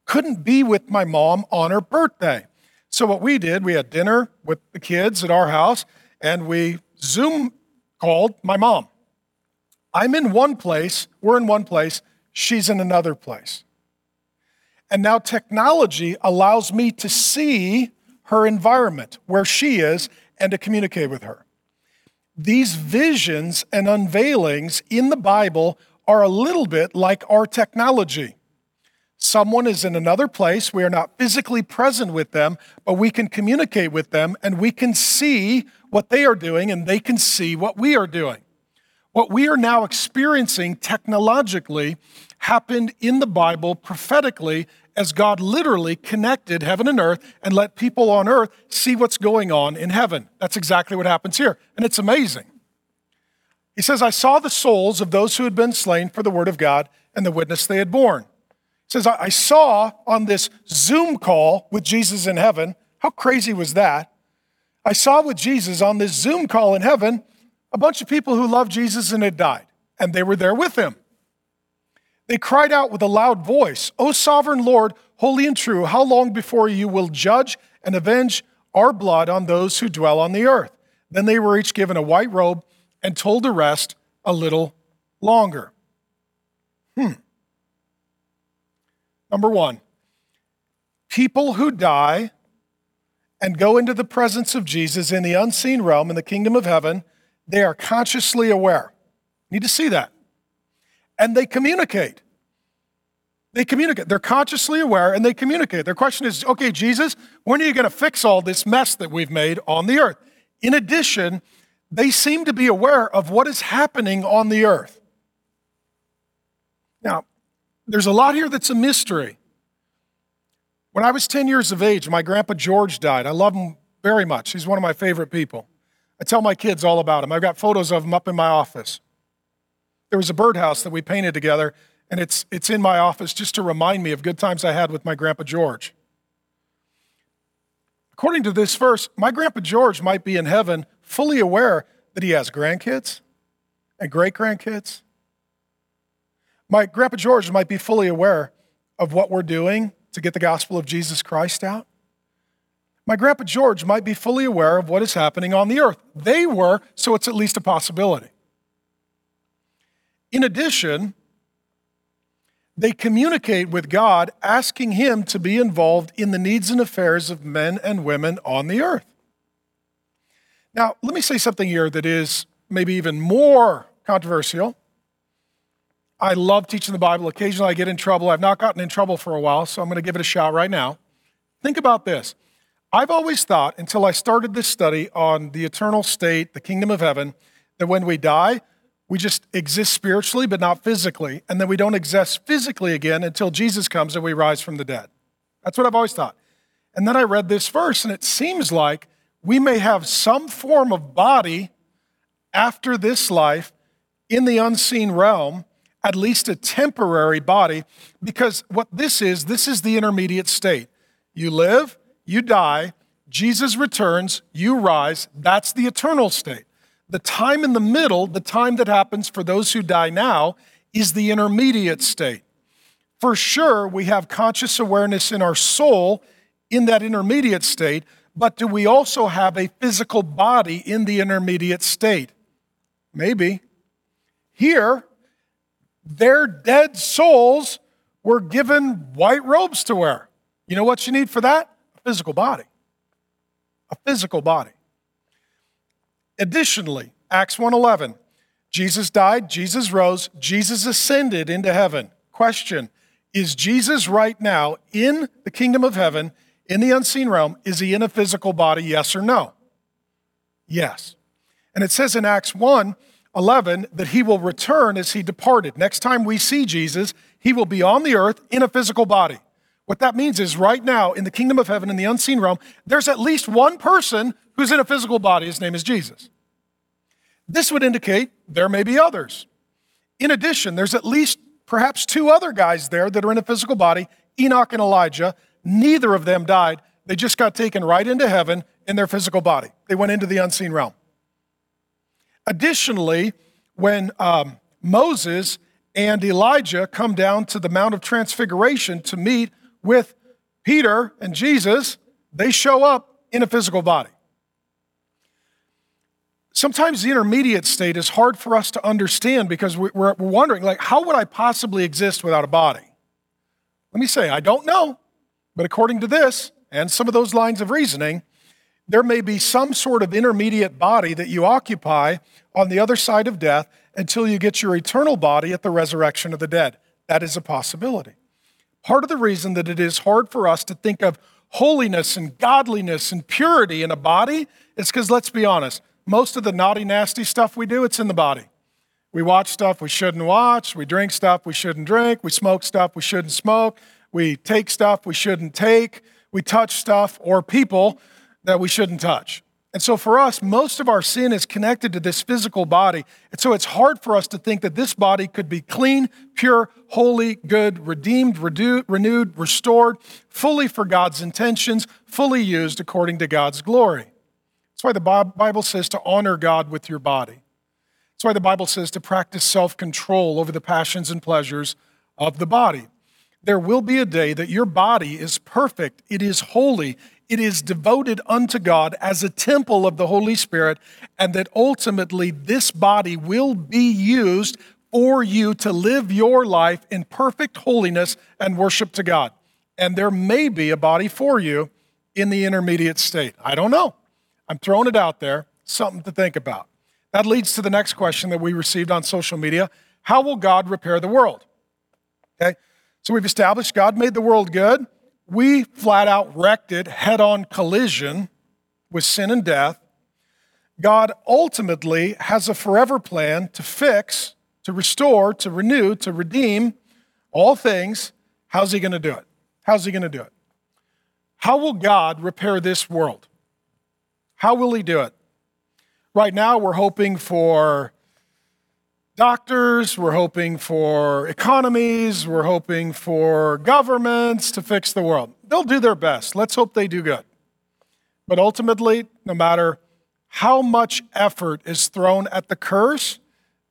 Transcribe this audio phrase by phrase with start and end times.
[0.05, 2.46] Couldn't be with my mom on her birthday.
[2.90, 5.85] So, what we did, we had dinner with the kids at our house,
[6.20, 7.53] and we Zoom
[8.01, 8.88] called my mom.
[9.92, 13.64] I'm in one place, we're in one place, she's in another place.
[14.90, 17.90] And now technology allows me to see
[18.24, 21.44] her environment, where she is, and to communicate with her.
[22.37, 28.37] These visions and unveilings in the Bible are a little bit like our technology.
[29.16, 30.72] Someone is in another place.
[30.72, 34.70] We are not physically present with them, but we can communicate with them and we
[34.70, 38.38] can see what they are doing and they can see what we are doing.
[39.18, 41.96] What we are now experiencing technologically
[42.38, 48.11] happened in the Bible prophetically as God literally connected heaven and earth and let people
[48.11, 50.28] on earth see what's going on in heaven.
[50.38, 51.59] That's exactly what happens here.
[51.76, 52.44] And it's amazing.
[53.74, 56.46] He says, I saw the souls of those who had been slain for the word
[56.46, 58.22] of God and the witness they had borne.
[58.22, 63.74] He says, I saw on this Zoom call with Jesus in heaven, how crazy was
[63.74, 64.12] that?
[64.85, 67.24] I saw with Jesus on this Zoom call in heaven
[67.72, 69.66] a bunch of people who loved Jesus and had died,
[69.98, 70.96] and they were there with him.
[72.26, 76.33] They cried out with a loud voice, O sovereign Lord, holy and true, how long
[76.33, 80.70] before you will judge and avenge our blood on those who dwell on the earth?
[81.11, 82.62] Then they were each given a white robe
[83.02, 84.74] and told to rest a little
[85.20, 85.72] longer.
[86.96, 87.12] Hmm.
[89.31, 89.81] Number one,
[91.09, 92.31] people who die
[93.40, 96.66] and go into the presence of Jesus in the unseen realm in the kingdom of
[96.66, 97.04] heaven,
[97.48, 98.92] they are consciously aware.
[99.50, 100.12] Need to see that
[101.18, 102.22] and they communicate.
[103.52, 104.08] They communicate.
[104.08, 105.84] They're consciously aware and they communicate.
[105.84, 109.11] Their question is okay, Jesus, when are you going to fix all this mess that
[109.11, 110.16] we've made on the earth?
[110.61, 111.42] In addition,
[111.90, 115.00] they seem to be aware of what is happening on the earth.
[117.02, 117.24] Now,
[117.87, 119.38] there's a lot here that's a mystery.
[120.92, 123.26] When I was 10 years of age, my grandpa George died.
[123.26, 124.52] I love him very much.
[124.52, 125.66] He's one of my favorite people.
[126.20, 127.33] I tell my kids all about him.
[127.33, 129.00] I've got photos of him up in my office.
[130.11, 131.74] There was a birdhouse that we painted together,
[132.11, 134.90] and it's, it's in my office just to remind me of good times I had
[134.90, 135.94] with my Grandpa George.
[138.12, 142.31] According to this verse, my Grandpa George might be in heaven fully aware that he
[142.31, 143.20] has grandkids
[144.00, 145.02] and great grandkids.
[146.68, 148.52] My Grandpa George might be fully aware
[148.98, 151.87] of what we're doing to get the gospel of Jesus Christ out.
[153.09, 155.97] My Grandpa George might be fully aware of what is happening on the earth.
[156.14, 158.29] They were, so it's at least a possibility.
[160.31, 161.14] In addition,
[162.77, 167.47] they communicate with God, asking Him to be involved in the needs and affairs of
[167.47, 169.07] men and women on the earth.
[170.75, 174.77] Now, let me say something here that is maybe even more controversial.
[176.21, 177.27] I love teaching the Bible.
[177.27, 178.29] Occasionally I get in trouble.
[178.29, 180.25] I've not gotten in trouble for a while, so I'm going to give it a
[180.25, 180.99] shot right now.
[181.62, 182.35] Think about this.
[182.92, 187.01] I've always thought, until I started this study on the eternal state, the kingdom of
[187.01, 187.35] heaven,
[187.79, 188.62] that when we die,
[189.11, 191.42] we just exist spiritually, but not physically.
[191.48, 194.85] And then we don't exist physically again until Jesus comes and we rise from the
[194.85, 195.09] dead.
[195.62, 196.37] That's what I've always thought.
[196.94, 199.07] And then I read this verse, and it seems like
[199.42, 201.70] we may have some form of body
[202.55, 203.72] after this life
[204.31, 205.66] in the unseen realm,
[206.03, 207.85] at least a temporary body,
[208.22, 210.88] because what this is, this is the intermediate state.
[211.35, 211.97] You live,
[212.29, 212.93] you die,
[213.31, 215.29] Jesus returns, you rise.
[215.35, 216.64] That's the eternal state.
[217.09, 220.55] The time in the middle, the time that happens for those who die now,
[220.93, 222.43] is the intermediate state.
[223.19, 226.23] For sure, we have conscious awareness in our soul
[226.71, 228.05] in that intermediate state,
[228.37, 232.33] but do we also have a physical body in the intermediate state?
[233.14, 233.61] Maybe.
[234.53, 235.07] Here,
[236.05, 237.79] their dead souls
[238.23, 240.29] were given white robes to wear.
[240.67, 241.71] You know what you need for that?
[242.09, 242.64] Physical body.
[243.90, 244.71] A physical body.
[246.38, 248.14] Additionally, Acts 1:11,
[248.71, 252.11] Jesus died, Jesus rose, Jesus ascended into heaven.
[252.33, 252.88] Question,
[253.35, 256.33] is Jesus right now in the kingdom of heaven,
[256.64, 257.59] in the unseen realm?
[257.66, 258.85] Is he in a physical body?
[258.85, 259.53] Yes or no?
[260.66, 261.14] Yes.
[261.75, 262.97] And it says in Acts 1
[263.37, 265.77] 11 that he will return as he departed.
[265.77, 269.40] Next time we see Jesus, he will be on the earth in a physical body.
[269.88, 272.59] What that means is right now in the kingdom of heaven, in the unseen realm,
[272.87, 275.46] there's at least one person who's in a physical body.
[275.46, 276.29] His name is Jesus.
[277.48, 279.46] This would indicate there may be others.
[280.20, 283.77] In addition, there's at least perhaps two other guys there that are in a physical
[283.77, 285.35] body Enoch and Elijah.
[285.64, 286.83] Neither of them died.
[287.07, 289.70] They just got taken right into heaven in their physical body.
[289.88, 290.92] They went into the unseen realm.
[292.46, 293.33] Additionally,
[293.74, 295.59] when um, Moses
[295.94, 299.51] and Elijah come down to the Mount of Transfiguration to meet
[299.88, 300.14] with
[300.64, 301.96] Peter and Jesus,
[302.31, 304.11] they show up in a physical body.
[306.53, 311.03] Sometimes the intermediate state is hard for us to understand because we're, wondering, like, how
[311.05, 312.85] would I possibly exist without a body?
[313.94, 314.98] Let me say, I don't know,
[315.57, 318.22] but according to this and some of those lines of reasoning,
[318.87, 322.18] there may be some sort of intermediate body that you occupy
[322.55, 323.66] on the other side of death
[323.97, 326.76] until you get your eternal body at the resurrection of the dead.
[327.07, 328.18] That is a possibility.
[328.83, 331.18] Part of the reason that it is hard for us to think of
[331.51, 336.43] holiness and godliness and purity in a body is because, let's be honest, most of
[336.45, 338.45] the naughty, nasty stuff we do, it's in the body.
[339.12, 340.76] We watch stuff we shouldn't watch.
[340.76, 342.22] We drink stuff we shouldn't drink.
[342.22, 343.79] We smoke stuff we shouldn't smoke.
[344.12, 346.03] We take stuff we shouldn't take.
[346.33, 347.99] We touch stuff or people
[348.45, 349.43] that we shouldn't touch.
[349.75, 353.05] And so for us, most of our sin is connected to this physical body.
[353.31, 356.71] And so it's hard for us to think that this body could be clean, pure,
[356.89, 359.99] holy, good, redeemed, renewed, restored,
[360.29, 364.07] fully for God's intentions, fully used according to God's glory.
[364.73, 367.43] That's why the Bible says to honor God with your body.
[368.14, 371.77] That's why the Bible says to practice self control over the passions and pleasures
[372.16, 372.89] of the body.
[373.43, 376.97] There will be a day that your body is perfect, it is holy,
[377.29, 380.79] it is devoted unto God as a temple of the Holy Spirit,
[381.18, 384.57] and that ultimately this body will be used
[384.91, 389.33] for you to live your life in perfect holiness and worship to God.
[389.76, 391.70] And there may be a body for you
[392.14, 393.35] in the intermediate state.
[393.45, 393.95] I don't know.
[394.49, 396.68] I'm throwing it out there, something to think about.
[397.12, 399.70] That leads to the next question that we received on social media
[400.03, 401.45] How will God repair the world?
[402.41, 402.57] Okay,
[403.03, 404.87] so we've established God made the world good
[405.29, 408.29] we flat out wrecked it head on collision
[408.91, 409.79] with sin and death.
[410.81, 416.74] God ultimately has a forever plan to fix, to restore, to renew, to redeem
[417.31, 418.12] all things.
[418.49, 419.26] How's He going to do it?
[419.62, 420.33] How's He going to do it?
[421.39, 423.29] How will God repair this world?
[424.37, 425.14] How will He do it?
[426.14, 427.93] Right now, we're hoping for
[429.19, 435.35] doctors, we're hoping for economies, we're hoping for governments to fix the world.
[435.43, 436.37] They'll do their best.
[436.37, 437.25] Let's hope they do good.
[438.29, 439.81] But ultimately, no matter
[440.29, 443.19] how much effort is thrown at the curse,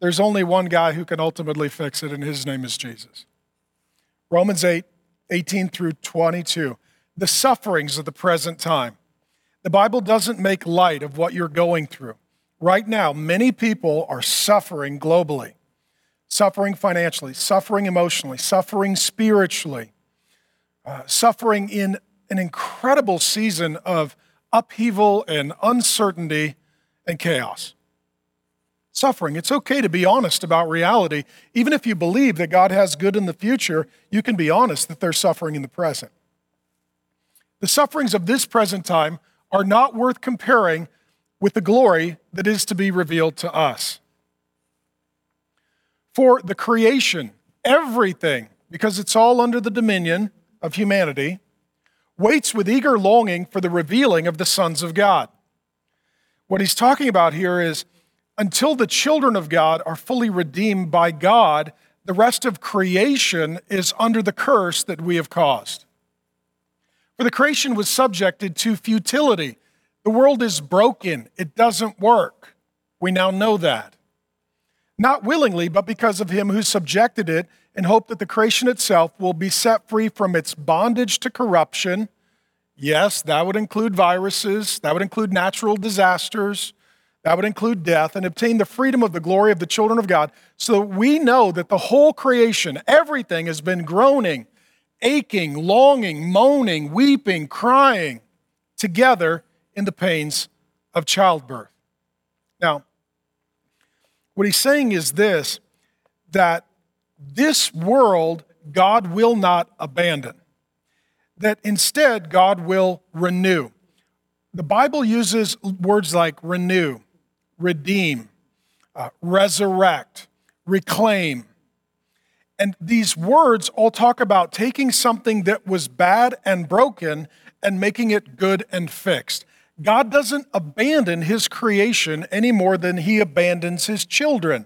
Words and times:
there's 0.02 0.20
only 0.20 0.44
one 0.44 0.66
guy 0.66 0.92
who 0.92 1.06
can 1.06 1.22
ultimately 1.22 1.70
fix 1.70 2.04
it, 2.04 2.12
and 2.12 2.26
his 2.26 2.46
name 2.46 2.66
is 2.66 2.78
Jesus. 2.78 3.26
Romans 4.30 4.66
8, 4.66 4.84
18 5.30 5.70
through 5.70 5.94
22. 5.94 6.78
The 7.16 7.28
sufferings 7.28 7.98
of 7.98 8.04
the 8.04 8.12
present 8.12 8.60
time. 8.60 8.98
The 9.64 9.70
Bible 9.70 10.02
doesn't 10.02 10.40
make 10.40 10.68
light 10.68 11.04
of 11.04 11.18
what 11.18 11.32
you're 11.32 11.48
going 11.48 11.88
through. 11.88 12.16
Right 12.60 12.88
now, 12.88 13.14
many 13.14 13.52
people 13.52 14.06
are 14.10 14.22
suffering 14.22 15.00
globally, 15.00 15.54
suffering 16.28 16.74
financially, 16.74 17.34
suffering 17.34 17.86
emotionally, 17.86 18.38
suffering 18.38 18.96
spiritually, 18.96 19.92
uh, 20.84 21.04
suffering 21.06 21.70
in 21.70 21.98
an 22.30 22.40
incredible 22.40 23.20
season 23.20 23.76
of 23.78 24.16
upheaval 24.52 25.24
and 25.28 25.54
uncertainty 25.62 26.56
and 27.06 27.20
chaos. 27.20 27.76
Suffering. 28.92 29.36
It's 29.36 29.52
okay 29.52 29.80
to 29.82 29.90
be 29.90 30.06
honest 30.06 30.44
about 30.44 30.68
reality. 30.68 31.26
Even 31.54 31.74
if 31.74 31.86
you 31.86 31.94
believe 31.94 32.38
that 32.38 32.50
God 32.50 32.72
has 32.72 32.96
good 32.96 33.16
in 33.16 33.28
the 33.28 33.34
future, 33.34 33.88
you 34.10 34.24
can 34.24 34.36
be 34.36 34.50
honest 34.50 34.88
that 34.88 35.00
there's 35.00 35.20
suffering 35.20 35.56
in 35.56 35.62
the 35.62 35.68
present. 35.68 36.12
The 37.60 37.68
sufferings 37.68 38.16
of 38.16 38.26
this 38.26 38.48
present 38.48 38.86
time 38.86 39.20
are 39.52 39.64
not 39.64 39.94
worth 39.94 40.22
comparing 40.22 40.88
with 41.40 41.54
the 41.54 41.62
glory 41.62 42.18
that 42.34 42.48
is 42.48 42.66
to 42.66 42.76
be 42.76 42.92
revealed 42.92 43.36
to 43.38 43.54
us. 43.54 44.00
For 46.14 46.42
the 46.44 46.56
creation, 46.56 47.32
everything, 47.64 48.50
because 48.72 48.98
it's 48.98 49.16
all 49.16 49.40
under 49.40 49.62
the 49.62 49.70
dominion 49.70 50.32
of 50.62 50.76
humanity, 50.76 51.40
waits 52.18 52.54
with 52.54 52.68
eager 52.68 52.98
longing 52.98 53.46
for 53.46 53.62
the 53.62 53.70
revealing 53.70 54.26
of 54.26 54.38
the 54.38 54.46
sons 54.46 54.82
of 54.82 54.94
God. 54.94 55.30
What 56.48 56.62
he's 56.62 56.76
talking 56.76 57.08
about 57.08 57.34
here 57.34 57.62
is 57.62 57.86
until 58.38 58.76
the 58.76 58.88
children 58.88 59.36
of 59.36 59.50
God 59.50 59.82
are 59.86 59.96
fully 59.96 60.30
redeemed 60.30 60.90
by 60.90 61.12
God, 61.12 61.74
the 62.06 62.14
rest 62.14 62.46
of 62.46 62.62
creation 62.62 63.60
is 63.70 63.94
under 64.00 64.22
the 64.22 64.32
curse 64.32 64.84
that 64.84 65.02
we 65.02 65.18
have 65.18 65.30
caused. 65.30 65.86
For 67.18 67.24
the 67.24 67.32
creation 67.32 67.76
was 67.76 67.90
subjected 67.90 68.56
to 68.58 68.76
futility 68.76 69.58
the 70.08 70.12
world 70.12 70.42
is 70.42 70.62
broken, 70.62 71.28
it 71.36 71.54
doesn't 71.54 72.00
work. 72.00 72.56
We 73.02 73.12
now 73.12 73.30
know 73.30 73.58
that. 73.58 73.98
Not 74.98 75.26
willingly, 75.26 75.68
but 75.68 75.86
because 75.86 76.22
of 76.22 76.30
him 76.30 76.50
who 76.50 76.62
subjected 76.62 77.28
it, 77.28 77.50
in 77.76 77.84
hope 77.84 78.08
that 78.08 78.18
the 78.18 78.26
creation 78.26 78.70
itself 78.70 79.12
will 79.20 79.34
be 79.34 79.50
set 79.50 79.90
free 79.90 80.08
from 80.08 80.34
its 80.34 80.56
bondage 80.56 81.20
to 81.20 81.30
corruption. 81.30 82.08
Yes, 82.78 83.22
that 83.24 83.46
would 83.46 83.58
include 83.58 83.98
viruses, 83.98 84.80
that 84.80 84.94
would 84.94 85.02
include 85.02 85.34
natural 85.34 85.76
disasters, 85.76 86.72
that 87.26 87.36
would 87.36 87.44
include 87.44 87.84
death, 87.84 88.16
and 88.16 88.26
obtain 88.26 88.60
the 88.60 88.66
freedom 88.66 89.04
of 89.04 89.12
the 89.12 89.20
glory 89.20 89.52
of 89.52 89.60
the 89.60 89.66
children 89.66 90.00
of 90.00 90.08
God. 90.08 90.32
So 90.56 90.80
we 90.80 91.20
know 91.20 91.52
that 91.52 91.68
the 91.68 91.78
whole 91.78 92.14
creation, 92.14 92.82
everything 92.88 93.48
has 93.48 93.60
been 93.60 93.84
groaning, 93.84 94.48
aching, 95.02 95.54
longing, 95.56 96.32
moaning, 96.32 96.94
weeping, 96.94 97.50
crying 97.50 98.22
together 98.78 99.44
in 99.78 99.86
the 99.86 99.92
pains 99.94 100.50
of 100.94 101.06
childbirth. 101.06 101.70
Now, 102.60 102.84
what 104.34 104.46
he's 104.46 104.58
saying 104.58 104.92
is 104.92 105.14
this 105.14 105.60
that 106.32 106.66
this 107.18 107.74
world 107.74 108.44
God 108.72 109.08
will 109.12 109.36
not 109.36 109.70
abandon, 109.80 110.42
that 111.38 111.60
instead 111.64 112.30
God 112.30 112.62
will 112.62 113.04
renew. 113.14 113.70
The 114.54 114.64
Bible 114.64 115.06
uses 115.06 115.56
words 115.62 116.14
like 116.14 116.36
renew, 116.42 117.00
redeem, 117.60 118.30
uh, 118.96 119.10
resurrect, 119.22 120.28
reclaim. 120.66 121.46
And 122.60 122.76
these 122.82 123.16
words 123.16 123.70
all 123.70 123.92
talk 123.92 124.20
about 124.20 124.52
taking 124.52 124.92
something 124.92 125.44
that 125.44 125.68
was 125.68 125.88
bad 125.88 126.36
and 126.44 126.68
broken 126.68 127.28
and 127.62 127.80
making 127.80 128.10
it 128.10 128.36
good 128.36 128.66
and 128.72 128.90
fixed. 128.90 129.46
God 129.82 130.12
doesn't 130.12 130.48
abandon 130.54 131.24
his 131.24 131.48
creation 131.48 132.26
any 132.32 132.52
more 132.52 132.78
than 132.78 132.98
he 132.98 133.20
abandons 133.20 133.86
his 133.86 134.06
children. 134.06 134.66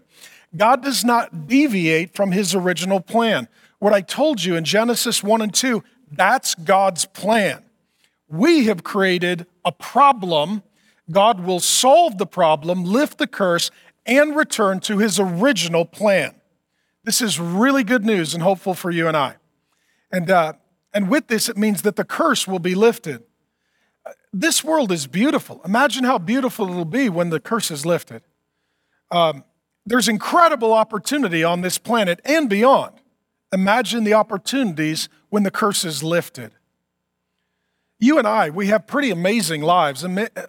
God 0.55 0.83
does 0.83 1.03
not 1.03 1.47
deviate 1.47 2.15
from 2.15 2.31
his 2.31 2.55
original 2.55 3.01
plan. 3.01 3.47
What 3.79 3.93
I 3.93 4.01
told 4.01 4.43
you 4.43 4.55
in 4.55 4.63
Genesis 4.63 5.23
1 5.23 5.41
and 5.41 5.53
2, 5.53 5.83
that's 6.11 6.55
God's 6.55 7.05
plan. 7.05 7.63
We 8.27 8.65
have 8.65 8.83
created 8.83 9.47
a 9.65 9.71
problem. 9.71 10.63
God 11.09 11.43
will 11.43 11.59
solve 11.59 12.17
the 12.17 12.25
problem, 12.25 12.83
lift 12.83 13.17
the 13.17 13.27
curse, 13.27 13.71
and 14.05 14.35
return 14.35 14.79
to 14.81 14.97
his 14.97 15.19
original 15.19 15.85
plan. 15.85 16.35
This 17.03 17.21
is 17.21 17.39
really 17.39 17.83
good 17.83 18.05
news 18.05 18.33
and 18.33 18.43
hopeful 18.43 18.73
for 18.73 18.91
you 18.91 19.07
and 19.07 19.17
I. 19.17 19.35
And, 20.11 20.29
uh, 20.29 20.53
and 20.93 21.09
with 21.09 21.27
this, 21.27 21.49
it 21.49 21.57
means 21.57 21.81
that 21.81 21.95
the 21.95 22.05
curse 22.05 22.47
will 22.47 22.59
be 22.59 22.75
lifted 22.75 23.23
this 24.33 24.63
world 24.63 24.91
is 24.91 25.07
beautiful. 25.07 25.61
Imagine 25.65 26.03
how 26.03 26.17
beautiful 26.17 26.69
it'll 26.69 26.85
be 26.85 27.09
when 27.09 27.29
the 27.29 27.39
curse 27.39 27.69
is 27.69 27.85
lifted. 27.85 28.21
Um, 29.09 29.43
there's 29.85 30.07
incredible 30.07 30.73
opportunity 30.73 31.43
on 31.43 31.61
this 31.61 31.77
planet 31.77 32.21
and 32.23 32.49
beyond. 32.49 32.95
Imagine 33.51 34.03
the 34.03 34.13
opportunities 34.13 35.09
when 35.29 35.43
the 35.43 35.51
curse 35.51 35.83
is 35.83 36.01
lifted. 36.01 36.53
You 37.99 38.17
and 38.17 38.27
I, 38.27 38.49
we 38.49 38.67
have 38.67 38.87
pretty 38.87 39.11
amazing 39.11 39.61
lives. 39.61 40.05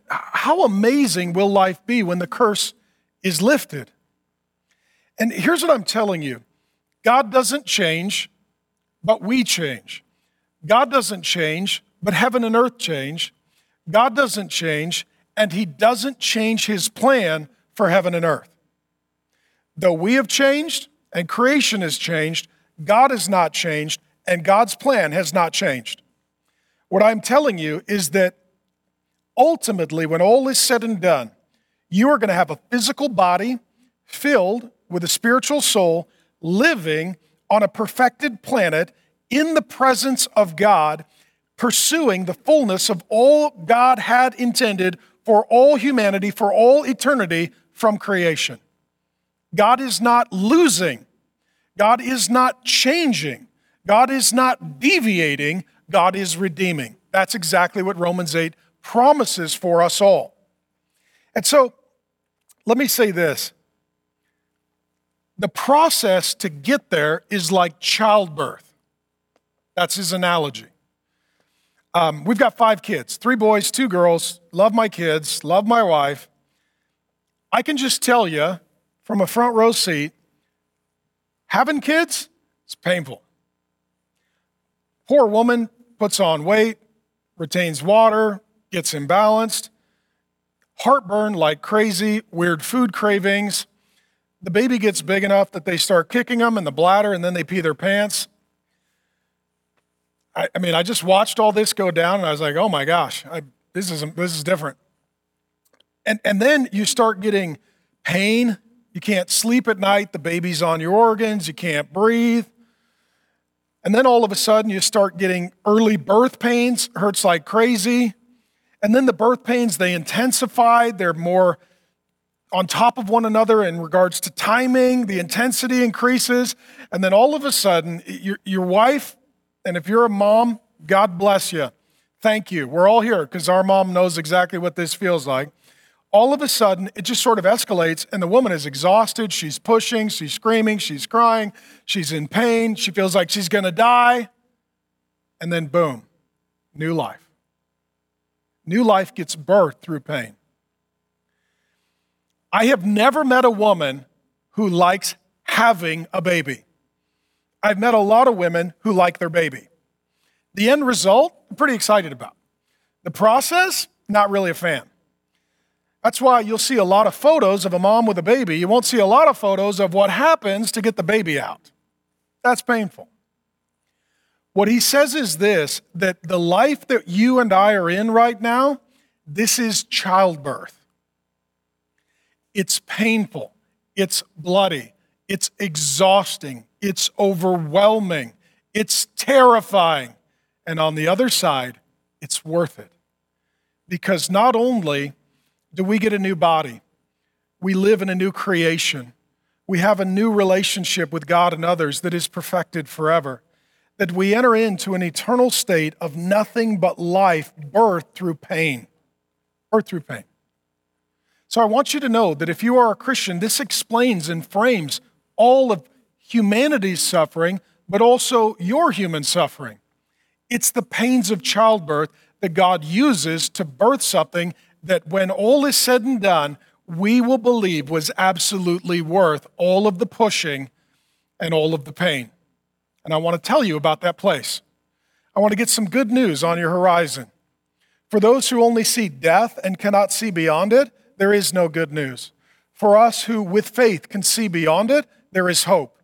How 0.09 0.65
amazing 0.65 1.33
will 1.33 1.51
life 1.51 1.85
be 1.85 2.03
when 2.03 2.19
the 2.19 2.27
curse 2.27 2.73
is 3.23 3.43
lifted? 3.43 3.91
And 5.19 5.33
here's 5.33 5.63
what 5.63 5.71
I'm 5.71 5.85
telling 5.85 6.23
you 6.23 6.43
God 7.05 7.33
doesn't 7.33 7.67
change, 7.67 8.31
but 9.03 9.23
we 9.23 9.45
change. 9.45 10.05
God 10.65 10.91
doesn't 10.91 11.23
change, 11.23 11.83
but 12.03 12.15
heaven 12.15 12.45
and 12.45 12.55
earth 12.55 12.79
change. 12.79 13.35
God 13.93 14.17
doesn't 14.17 14.49
change, 14.49 15.07
and 15.37 15.53
He 15.53 15.65
doesn't 15.65 16.19
change 16.19 16.67
His 16.67 16.89
plan 16.89 17.49
for 17.75 17.91
heaven 17.91 18.15
and 18.15 18.25
earth. 18.25 18.49
Though 19.77 19.93
we 19.93 20.15
have 20.15 20.29
changed 20.29 20.89
and 21.13 21.29
creation 21.29 21.83
has 21.83 21.99
changed, 21.99 22.49
God 22.83 23.11
has 23.11 23.29
not 23.29 23.53
changed 23.53 24.01
and 24.27 24.45
God's 24.45 24.75
plan 24.75 25.13
has 25.13 25.33
not 25.33 25.53
changed. 25.53 26.03
What 26.89 27.03
I'm 27.03 27.21
telling 27.21 27.59
you 27.59 27.83
is 27.89 28.11
that 28.11 28.37
ultimately, 29.37 30.07
when 30.07 30.23
all 30.23 30.49
is 30.49 30.59
said 30.59 30.85
and 30.85 31.01
done, 31.01 31.31
you 31.89 32.09
are 32.11 32.19
going 32.19 32.29
to 32.29 32.35
have 32.35 32.51
a 32.51 32.59
physical 32.71 33.09
body 33.09 33.59
filled 34.05 34.71
with 34.89 35.03
a 35.05 35.09
spiritual 35.09 35.61
soul 35.61 36.09
living 36.41 37.17
on 37.51 37.63
a 37.63 37.69
perfected 37.69 38.43
planet 38.43 38.95
in 39.31 39.55
the 39.55 39.63
presence 39.63 40.27
of 40.37 40.57
God, 40.57 41.05
pursuing 41.63 42.25
the 42.25 42.35
fullness 42.35 42.91
of 42.91 43.05
all 43.09 43.51
God 43.51 44.01
had 44.01 44.35
intended 44.35 44.99
for 45.25 45.47
all 45.47 45.77
humanity, 45.77 46.33
for 46.33 46.53
all 46.53 46.83
eternity 46.83 47.53
from 47.71 47.99
creation. 47.99 48.59
God 49.55 49.81
is 49.81 50.01
not 50.01 50.33
losing, 50.33 51.07
God 51.79 52.01
is 52.01 52.29
not 52.29 52.65
changing, 52.65 53.47
God 53.87 54.11
is 54.11 54.33
not 54.33 54.81
deviating, 54.81 55.65
God 55.89 56.17
is 56.17 56.37
redeeming. 56.37 56.97
That's 57.13 57.37
exactly 57.37 57.81
what 57.85 57.97
Romans 57.97 58.35
8 58.35 58.57
promises 58.83 59.55
for 59.55 59.83
us 59.83 60.01
all. 60.01 60.35
And 61.33 61.47
so, 61.47 61.75
let 62.67 62.77
me 62.77 62.89
say 62.89 63.13
this 63.13 63.53
the 65.39 65.49
process 65.49 66.35
to 66.35 66.49
get 66.49 66.91
there 66.91 67.23
is 67.31 67.53
like 67.53 67.79
childbirth. 67.79 68.75
That's 69.77 69.95
his 69.95 70.13
analogy. 70.13 70.67
Um, 71.95 72.25
we've 72.25 72.39
got 72.39 72.57
five 72.57 72.83
kids 72.83 73.17
three 73.17 73.37
boys, 73.37 73.71
two 73.71 73.89
girls. 73.89 74.41
Love 74.51 74.75
my 74.75 74.89
kids, 74.89 75.45
love 75.45 75.67
my 75.67 75.83
wife. 75.83 76.29
I 77.53 77.63
can 77.63 77.77
just 77.77 78.03
tell 78.03 78.27
you 78.27 78.61
from 79.05 79.21
a 79.21 79.27
front 79.27 79.55
row 79.55 79.73
seat 79.73 80.13
having 81.47 81.81
kids 81.81 82.31
is 82.67 82.75
painful. 82.75 83.23
Poor 85.07 85.27
woman 85.27 85.69
puts 85.99 86.19
on 86.19 86.45
weight, 86.45 86.79
retains 87.37 87.83
water, 87.83 88.41
gets 88.71 88.95
imbalanced, 88.95 89.69
heartburn 90.77 91.35
like 91.35 91.61
crazy, 91.61 92.23
weird 92.31 92.63
food 92.63 92.95
cravings. 92.95 93.67
The 94.41 94.51
baby 94.51 94.79
gets 94.79 95.03
big 95.03 95.23
enough 95.25 95.51
that 95.51 95.67
they 95.67 95.77
start 95.77 96.09
kicking 96.09 96.39
them 96.39 96.57
in 96.57 96.65
the 96.65 96.73
bladder 96.73 97.13
and 97.13 97.23
then 97.23 97.35
they 97.35 97.45
pee 97.45 97.61
their 97.61 97.75
pants. 97.75 98.29
I, 100.35 100.49
I 100.55 100.59
mean, 100.59 100.75
I 100.75 100.83
just 100.83 101.05
watched 101.05 101.39
all 101.39 101.53
this 101.53 101.73
go 101.73 101.91
down 101.91 102.21
and 102.21 102.27
I 102.27 102.31
was 102.31 102.41
like, 102.41 102.57
oh 102.57 102.69
my 102.69 102.85
gosh, 102.85 103.25
I, 103.27 103.43
this, 103.73 103.91
is, 103.91 104.03
this 104.15 104.35
is 104.35 104.45
different. 104.45 104.79
And, 106.07 106.21
and 106.25 106.41
then 106.41 106.69
you 106.73 106.85
start 106.85 107.21
getting 107.21 107.59
pain. 108.05 108.59
You 108.93 109.01
can't 109.01 109.31
sleep 109.31 109.69
at 109.69 109.79
night. 109.79 110.13
The 110.13 110.19
baby's 110.19 110.63
on 110.63 110.81
your 110.81 110.93
organs. 110.93 111.49
You 111.49 111.55
can't 111.55 111.93
breathe. 111.93 112.47
And 113.85 113.95
then 113.95 114.07
all 114.07 114.25
of 114.25 114.31
a 114.31 114.37
sudden, 114.37 114.71
you 114.71 114.81
start 114.81 115.17
getting 115.17 115.53
early 115.67 115.97
birth 115.97 116.39
pains, 116.39 116.89
hurts 116.95 117.25
like 117.25 117.45
crazy. 117.45 118.15
And 118.83 118.95
then 118.95 119.07
the 119.07 119.13
birth 119.13 119.45
pains, 119.45 119.79
they 119.79 119.95
intensify. 119.95 120.91
They're 120.93 121.15
more 121.15 121.59
on 122.53 122.67
top 122.67 122.99
of 122.99 123.09
one 123.09 123.25
another 123.25 123.65
in 123.65 123.81
regards 123.81 124.21
to 124.21 124.31
timing. 124.31 125.07
The 125.07 125.19
intensity 125.19 125.83
increases. 125.83 126.55
And 126.93 127.03
then 127.03 127.13
all 127.13 127.35
of 127.35 127.45
a 127.45 127.53
sudden, 127.53 128.03
your, 128.07 128.39
your 128.45 128.65
wife 128.65 129.17
and 129.65 129.77
if 129.77 129.89
you're 129.89 130.05
a 130.05 130.11
mom, 130.11 130.61
God 130.87 131.19
bless 131.19 131.53
you. 131.53 131.71
Thank 132.21 132.53
you. 132.53 132.69
We're 132.69 132.89
all 132.89 133.01
here 133.01 133.25
because 133.25 133.49
our 133.49 133.65
mom 133.65 133.93
knows 133.93 134.19
exactly 134.19 134.59
what 134.59 134.77
this 134.77 134.95
feels 134.95 135.27
like. 135.27 135.51
All 136.13 136.35
of 136.35 136.43
a 136.43 136.49
sudden, 136.49 136.91
it 136.95 137.03
just 137.03 137.23
sort 137.23 137.39
of 137.39 137.45
escalates, 137.45 138.07
and 138.13 138.23
the 138.23 138.27
woman 138.27 138.53
is 138.53 138.67
exhausted. 138.67 139.33
She's 139.33 139.59
pushing, 139.59 140.09
she's 140.09 140.35
screaming, 140.35 140.79
she's 140.79 141.07
crying, 141.07 141.53
she's 141.87 142.13
in 142.13 142.29
pain, 142.29 142.75
she 142.75 142.91
feels 142.91 143.15
like 143.15 143.31
she's 143.31 143.49
going 143.49 143.65
to 143.65 143.73
die. 143.73 144.29
And 145.41 145.53
then, 145.53 145.67
boom, 145.67 146.05
new 146.75 146.93
life. 146.93 147.31
New 148.67 148.85
life 148.85 149.15
gets 149.15 149.35
birthed 149.35 149.81
through 149.81 150.01
pain. 150.01 150.37
I 152.53 152.67
have 152.67 152.85
never 152.85 153.25
met 153.25 153.45
a 153.45 153.51
woman 153.51 154.05
who 154.51 154.69
likes 154.69 155.17
having 155.45 156.07
a 156.13 156.21
baby. 156.21 156.65
I've 157.63 157.79
met 157.79 157.95
a 157.95 157.99
lot 157.99 158.29
of 158.29 158.37
women 158.37 158.75
who 158.81 158.93
like 158.93 159.19
their 159.19 159.31
baby. 159.31 159.69
The 160.55 160.69
end 160.69 160.87
result, 160.87 161.35
I'm 161.51 161.57
pretty 161.57 161.75
excited 161.75 162.13
about. 162.13 162.37
The 163.05 163.11
process, 163.11 163.89
not 164.09 164.31
really 164.31 164.51
a 164.51 164.55
fan. 164.55 164.83
That's 166.03 166.21
why 166.21 166.41
you'll 166.41 166.59
see 166.59 166.77
a 166.77 166.85
lot 166.85 167.07
of 167.07 167.15
photos 167.15 167.65
of 167.65 167.73
a 167.73 167.79
mom 167.79 168.07
with 168.07 168.19
a 168.19 168.23
baby. 168.23 168.59
You 168.59 168.67
won't 168.67 168.85
see 168.85 168.99
a 168.99 169.07
lot 169.07 169.29
of 169.29 169.39
photos 169.39 169.79
of 169.79 169.95
what 169.95 170.11
happens 170.11 170.73
to 170.73 170.83
get 170.83 170.97
the 170.97 171.03
baby 171.03 171.39
out. 171.39 171.71
That's 172.43 172.63
painful. 172.63 173.09
What 174.53 174.69
he 174.69 174.81
says 174.81 175.15
is 175.15 175.39
this 175.39 175.81
that 175.95 176.23
the 176.23 176.39
life 176.39 176.87
that 176.89 177.09
you 177.09 177.39
and 177.39 177.53
I 177.53 177.75
are 177.75 177.89
in 177.89 178.11
right 178.11 178.39
now, 178.41 178.81
this 179.27 179.59
is 179.59 179.85
childbirth. 179.85 180.77
It's 182.53 182.81
painful, 182.85 183.55
it's 183.97 184.23
bloody, 184.37 184.93
it's 185.27 185.51
exhausting, 185.59 186.67
it's 186.83 187.09
overwhelming, 187.19 188.35
it's 188.75 189.07
terrifying. 189.17 190.15
And 190.67 190.79
on 190.79 190.95
the 190.95 191.09
other 191.09 191.29
side, 191.29 191.81
it's 192.21 192.45
worth 192.45 192.79
it. 192.79 192.93
Because 193.89 194.31
not 194.31 194.55
only 194.55 195.13
do 195.75 195.83
we 195.83 195.99
get 195.99 196.13
a 196.13 196.19
new 196.19 196.37
body, 196.37 196.83
we 197.61 197.75
live 197.75 198.03
in 198.03 198.09
a 198.09 198.15
new 198.15 198.33
creation. 198.33 199.13
We 199.67 199.79
have 199.79 200.01
a 200.01 200.05
new 200.05 200.31
relationship 200.31 201.13
with 201.13 201.27
God 201.27 201.55
and 201.55 201.65
others 201.65 202.01
that 202.01 202.13
is 202.13 202.29
perfected 202.29 202.89
forever. 202.89 203.43
That 203.99 204.13
we 204.13 204.35
enter 204.35 204.57
into 204.57 204.95
an 204.95 205.03
eternal 205.03 205.51
state 205.51 205.95
of 206.01 206.17
nothing 206.17 206.79
but 206.79 206.99
life 206.99 207.53
birthed 207.57 208.15
through 208.15 208.35
pain, 208.37 208.89
or 209.71 209.83
through 209.83 210.01
pain. 210.01 210.25
So 211.47 211.61
I 211.61 211.67
want 211.67 211.93
you 211.93 212.01
to 212.01 212.09
know 212.09 212.35
that 212.35 212.49
if 212.49 212.63
you 212.63 212.77
are 212.77 212.93
a 212.93 212.97
Christian, 212.97 213.39
this 213.39 213.61
explains 213.61 214.29
and 214.29 214.47
frames 214.47 215.01
all 215.37 215.71
of 215.71 215.85
humanity's 216.33 217.01
suffering, 217.01 217.61
but 217.89 218.01
also 218.01 218.57
your 218.59 218.91
human 218.91 219.25
suffering. 219.25 219.79
It's 220.49 220.71
the 220.71 220.83
pains 220.83 221.31
of 221.31 221.43
childbirth 221.43 222.11
that 222.41 222.55
God 222.55 222.85
uses 222.85 223.49
to 223.51 223.65
birth 223.65 224.03
something 224.03 224.55
that, 224.83 225.07
when 225.07 225.31
all 225.31 225.65
is 225.65 225.77
said 225.77 226.03
and 226.03 226.21
done, 226.21 226.59
we 226.87 227.21
will 227.21 227.39
believe 227.39 227.89
was 227.89 228.11
absolutely 228.19 229.01
worth 229.01 229.47
all 229.57 229.87
of 229.87 229.99
the 229.99 230.07
pushing 230.07 230.71
and 231.39 231.55
all 231.55 231.75
of 231.75 231.85
the 231.85 231.93
pain. 231.93 232.31
And 233.05 233.15
I 233.15 233.17
want 233.17 233.43
to 233.43 233.47
tell 233.47 233.65
you 233.65 233.77
about 233.77 234.01
that 234.01 234.17
place. 234.17 234.61
I 235.35 235.41
want 235.41 235.53
to 235.53 235.57
get 235.57 235.71
some 235.71 235.87
good 235.87 236.11
news 236.11 236.45
on 236.45 236.59
your 236.59 236.71
horizon. 236.71 237.31
For 238.11 238.21
those 238.21 238.51
who 238.51 238.63
only 238.63 238.85
see 238.85 239.09
death 239.09 239.59
and 239.65 239.79
cannot 239.79 240.13
see 240.13 240.31
beyond 240.31 240.73
it, 240.73 240.91
there 241.17 241.33
is 241.33 241.55
no 241.55 241.69
good 241.69 241.93
news. 241.93 242.33
For 242.73 242.97
us 242.97 243.25
who, 243.25 243.43
with 243.43 243.69
faith, 243.69 244.09
can 244.09 244.23
see 244.23 244.49
beyond 244.49 244.91
it, 244.91 245.07
there 245.31 245.49
is 245.49 245.65
hope. 245.65 245.97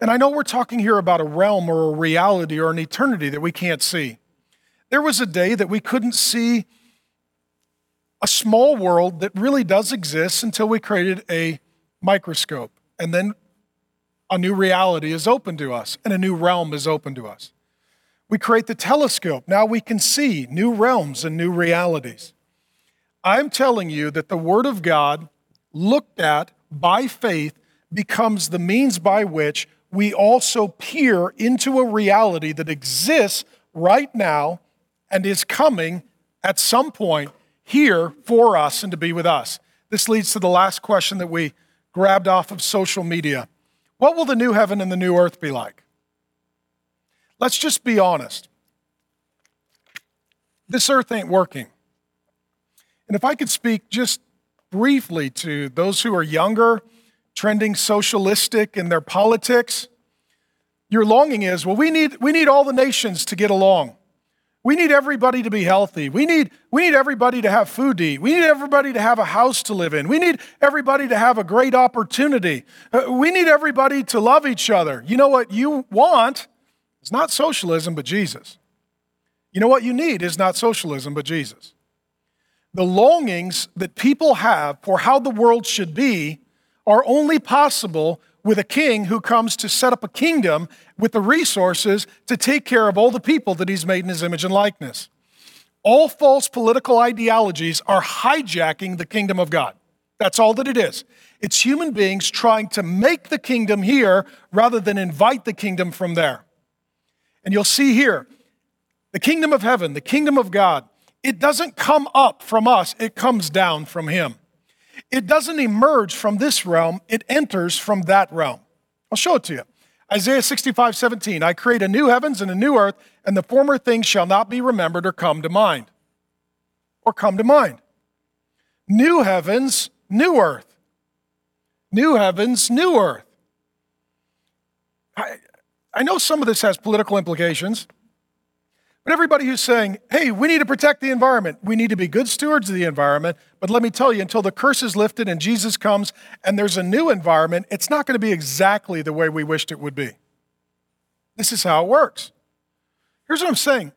And 0.00 0.10
I 0.10 0.16
know 0.16 0.30
we're 0.30 0.44
talking 0.44 0.78
here 0.78 0.98
about 0.98 1.20
a 1.20 1.24
realm 1.24 1.68
or 1.68 1.92
a 1.92 1.96
reality 1.96 2.58
or 2.60 2.70
an 2.70 2.78
eternity 2.78 3.28
that 3.30 3.40
we 3.40 3.50
can't 3.50 3.82
see. 3.82 4.18
There 4.90 5.02
was 5.02 5.20
a 5.20 5.26
day 5.26 5.54
that 5.54 5.68
we 5.68 5.80
couldn't 5.80 6.14
see 6.14 6.66
a 8.22 8.26
small 8.26 8.76
world 8.76 9.20
that 9.20 9.32
really 9.34 9.64
does 9.64 9.92
exist 9.92 10.42
until 10.42 10.68
we 10.68 10.78
created 10.78 11.24
a 11.30 11.60
microscope. 12.00 12.72
And 12.98 13.12
then 13.12 13.34
a 14.30 14.38
new 14.38 14.54
reality 14.54 15.12
is 15.12 15.26
open 15.26 15.56
to 15.58 15.72
us 15.72 15.98
and 16.04 16.12
a 16.12 16.18
new 16.18 16.34
realm 16.34 16.72
is 16.72 16.86
open 16.86 17.14
to 17.16 17.26
us. 17.26 17.52
We 18.28 18.38
create 18.38 18.66
the 18.66 18.74
telescope. 18.74 19.44
Now 19.46 19.64
we 19.64 19.80
can 19.80 19.98
see 19.98 20.46
new 20.50 20.72
realms 20.72 21.24
and 21.24 21.36
new 21.36 21.50
realities. 21.50 22.34
I'm 23.24 23.50
telling 23.50 23.90
you 23.90 24.10
that 24.12 24.28
the 24.28 24.36
Word 24.36 24.66
of 24.66 24.82
God, 24.82 25.28
looked 25.72 26.20
at 26.20 26.52
by 26.70 27.06
faith, 27.06 27.54
becomes 27.92 28.50
the 28.50 28.58
means 28.58 28.98
by 28.98 29.24
which 29.24 29.66
we 29.90 30.12
also 30.12 30.68
peer 30.68 31.30
into 31.36 31.78
a 31.78 31.86
reality 31.86 32.52
that 32.52 32.68
exists 32.68 33.44
right 33.72 34.14
now 34.14 34.60
and 35.10 35.24
is 35.24 35.44
coming 35.44 36.02
at 36.42 36.58
some 36.58 36.92
point 36.92 37.30
here 37.62 38.12
for 38.24 38.56
us 38.56 38.82
and 38.82 38.90
to 38.90 38.96
be 38.96 39.12
with 39.12 39.26
us. 39.26 39.58
This 39.90 40.08
leads 40.08 40.32
to 40.32 40.38
the 40.38 40.48
last 40.48 40.82
question 40.82 41.18
that 41.18 41.28
we 41.28 41.54
grabbed 41.92 42.28
off 42.28 42.50
of 42.50 42.62
social 42.62 43.04
media 43.04 43.48
What 43.98 44.14
will 44.14 44.24
the 44.24 44.36
new 44.36 44.52
heaven 44.52 44.80
and 44.80 44.92
the 44.92 44.96
new 44.96 45.16
earth 45.16 45.40
be 45.40 45.50
like? 45.50 45.82
Let's 47.40 47.58
just 47.58 47.84
be 47.84 47.98
honest. 47.98 48.48
This 50.68 50.90
earth 50.90 51.10
ain't 51.10 51.28
working. 51.28 51.66
And 53.08 53.16
if 53.16 53.24
I 53.24 53.34
could 53.34 53.48
speak 53.48 53.88
just 53.88 54.20
briefly 54.70 55.30
to 55.30 55.70
those 55.70 56.02
who 56.02 56.14
are 56.14 56.22
younger, 56.22 56.82
trending 57.38 57.76
socialistic 57.76 58.76
in 58.76 58.88
their 58.88 59.00
politics. 59.00 59.86
Your 60.90 61.04
longing 61.04 61.42
is, 61.42 61.64
well, 61.64 61.76
we 61.76 61.88
need, 61.88 62.16
we 62.20 62.32
need 62.32 62.48
all 62.48 62.64
the 62.64 62.72
nations 62.72 63.24
to 63.26 63.36
get 63.36 63.48
along. 63.48 63.96
We 64.64 64.74
need 64.74 64.90
everybody 64.90 65.44
to 65.44 65.50
be 65.50 65.62
healthy. 65.62 66.08
We 66.08 66.26
need, 66.26 66.50
we 66.72 66.82
need 66.82 66.96
everybody 66.96 67.40
to 67.42 67.48
have 67.48 67.68
food 67.68 67.98
to 67.98 68.04
eat. 68.04 68.20
We 68.20 68.34
need 68.34 68.42
everybody 68.42 68.92
to 68.92 69.00
have 69.00 69.20
a 69.20 69.24
house 69.24 69.62
to 69.64 69.74
live 69.74 69.94
in. 69.94 70.08
We 70.08 70.18
need 70.18 70.40
everybody 70.60 71.06
to 71.06 71.16
have 71.16 71.38
a 71.38 71.44
great 71.44 71.76
opportunity. 71.76 72.64
Uh, 72.92 73.04
we 73.08 73.30
need 73.30 73.46
everybody 73.46 74.02
to 74.04 74.18
love 74.18 74.44
each 74.44 74.68
other. 74.68 75.04
You 75.06 75.16
know 75.16 75.28
what 75.28 75.52
you 75.52 75.86
want 75.92 76.48
is 77.02 77.12
not 77.12 77.30
socialism, 77.30 77.94
but 77.94 78.04
Jesus. 78.04 78.58
You 79.52 79.60
know 79.60 79.68
what 79.68 79.84
you 79.84 79.92
need 79.92 80.24
is 80.24 80.36
not 80.36 80.56
socialism, 80.56 81.14
but 81.14 81.24
Jesus. 81.24 81.72
The 82.74 82.84
longings 82.84 83.68
that 83.76 83.94
people 83.94 84.34
have 84.34 84.78
for 84.82 84.98
how 84.98 85.20
the 85.20 85.30
world 85.30 85.66
should 85.66 85.94
be 85.94 86.40
are 86.88 87.04
only 87.06 87.38
possible 87.38 88.20
with 88.42 88.58
a 88.58 88.64
king 88.64 89.04
who 89.04 89.20
comes 89.20 89.56
to 89.56 89.68
set 89.68 89.92
up 89.92 90.02
a 90.02 90.08
kingdom 90.08 90.68
with 90.96 91.12
the 91.12 91.20
resources 91.20 92.06
to 92.26 92.34
take 92.34 92.64
care 92.64 92.88
of 92.88 92.96
all 92.96 93.10
the 93.10 93.20
people 93.20 93.54
that 93.54 93.68
he's 93.68 93.84
made 93.84 94.04
in 94.04 94.08
his 94.08 94.22
image 94.22 94.42
and 94.42 94.54
likeness. 94.54 95.10
All 95.82 96.08
false 96.08 96.48
political 96.48 96.98
ideologies 96.98 97.82
are 97.86 98.00
hijacking 98.02 98.96
the 98.96 99.04
kingdom 99.04 99.38
of 99.38 99.50
God. 99.50 99.74
That's 100.18 100.38
all 100.38 100.54
that 100.54 100.66
it 100.66 100.78
is. 100.78 101.04
It's 101.40 101.62
human 101.64 101.92
beings 101.92 102.30
trying 102.30 102.68
to 102.70 102.82
make 102.82 103.28
the 103.28 103.38
kingdom 103.38 103.82
here 103.82 104.24
rather 104.50 104.80
than 104.80 104.96
invite 104.96 105.44
the 105.44 105.52
kingdom 105.52 105.92
from 105.92 106.14
there. 106.14 106.46
And 107.44 107.52
you'll 107.52 107.64
see 107.64 107.92
here 107.92 108.26
the 109.12 109.20
kingdom 109.20 109.52
of 109.52 109.60
heaven, 109.60 109.92
the 109.92 110.00
kingdom 110.00 110.38
of 110.38 110.50
God, 110.50 110.88
it 111.22 111.38
doesn't 111.38 111.76
come 111.76 112.08
up 112.14 112.42
from 112.42 112.66
us, 112.66 112.94
it 112.98 113.14
comes 113.14 113.50
down 113.50 113.84
from 113.84 114.08
Him. 114.08 114.36
It 115.10 115.26
doesn't 115.26 115.58
emerge 115.58 116.14
from 116.14 116.36
this 116.36 116.66
realm, 116.66 117.00
it 117.08 117.24
enters 117.28 117.78
from 117.78 118.02
that 118.02 118.32
realm. 118.32 118.60
I'll 119.10 119.16
show 119.16 119.36
it 119.36 119.44
to 119.44 119.54
you. 119.54 119.62
Isaiah 120.12 120.42
65, 120.42 120.96
17. 120.96 121.42
I 121.42 121.52
create 121.52 121.82
a 121.82 121.88
new 121.88 122.08
heavens 122.08 122.40
and 122.40 122.50
a 122.50 122.54
new 122.54 122.76
earth, 122.76 122.94
and 123.24 123.36
the 123.36 123.42
former 123.42 123.78
things 123.78 124.06
shall 124.06 124.26
not 124.26 124.48
be 124.48 124.60
remembered 124.60 125.04
or 125.04 125.12
come 125.12 125.42
to 125.42 125.48
mind. 125.48 125.90
Or 127.02 127.12
come 127.12 127.36
to 127.36 127.44
mind. 127.44 127.78
New 128.88 129.22
heavens, 129.22 129.90
new 130.08 130.38
earth. 130.38 130.76
New 131.92 132.16
heavens, 132.16 132.70
new 132.70 132.96
earth. 132.98 133.24
I, 135.16 135.36
I 135.92 136.02
know 136.02 136.18
some 136.18 136.40
of 136.40 136.46
this 136.46 136.62
has 136.62 136.76
political 136.76 137.18
implications. 137.18 137.86
But 139.04 139.12
everybody 139.12 139.46
who's 139.46 139.60
saying, 139.60 139.98
hey, 140.10 140.30
we 140.30 140.48
need 140.48 140.58
to 140.58 140.66
protect 140.66 141.00
the 141.00 141.10
environment, 141.10 141.58
we 141.62 141.76
need 141.76 141.88
to 141.90 141.96
be 141.96 142.08
good 142.08 142.28
stewards 142.28 142.68
of 142.68 142.74
the 142.74 142.84
environment, 142.84 143.38
but 143.60 143.70
let 143.70 143.82
me 143.82 143.90
tell 143.90 144.12
you, 144.12 144.22
until 144.22 144.42
the 144.42 144.52
curse 144.52 144.82
is 144.82 144.96
lifted 144.96 145.28
and 145.28 145.40
Jesus 145.40 145.76
comes 145.76 146.12
and 146.44 146.58
there's 146.58 146.76
a 146.76 146.82
new 146.82 147.10
environment, 147.10 147.66
it's 147.70 147.90
not 147.90 148.06
going 148.06 148.14
to 148.14 148.18
be 148.18 148.32
exactly 148.32 149.02
the 149.02 149.12
way 149.12 149.28
we 149.28 149.44
wished 149.44 149.72
it 149.72 149.80
would 149.80 149.94
be. 149.94 150.10
This 151.36 151.52
is 151.52 151.62
how 151.62 151.84
it 151.84 151.88
works. 151.88 152.32
Here's 153.26 153.40
what 153.40 153.48
I'm 153.48 153.56
saying 153.56 153.92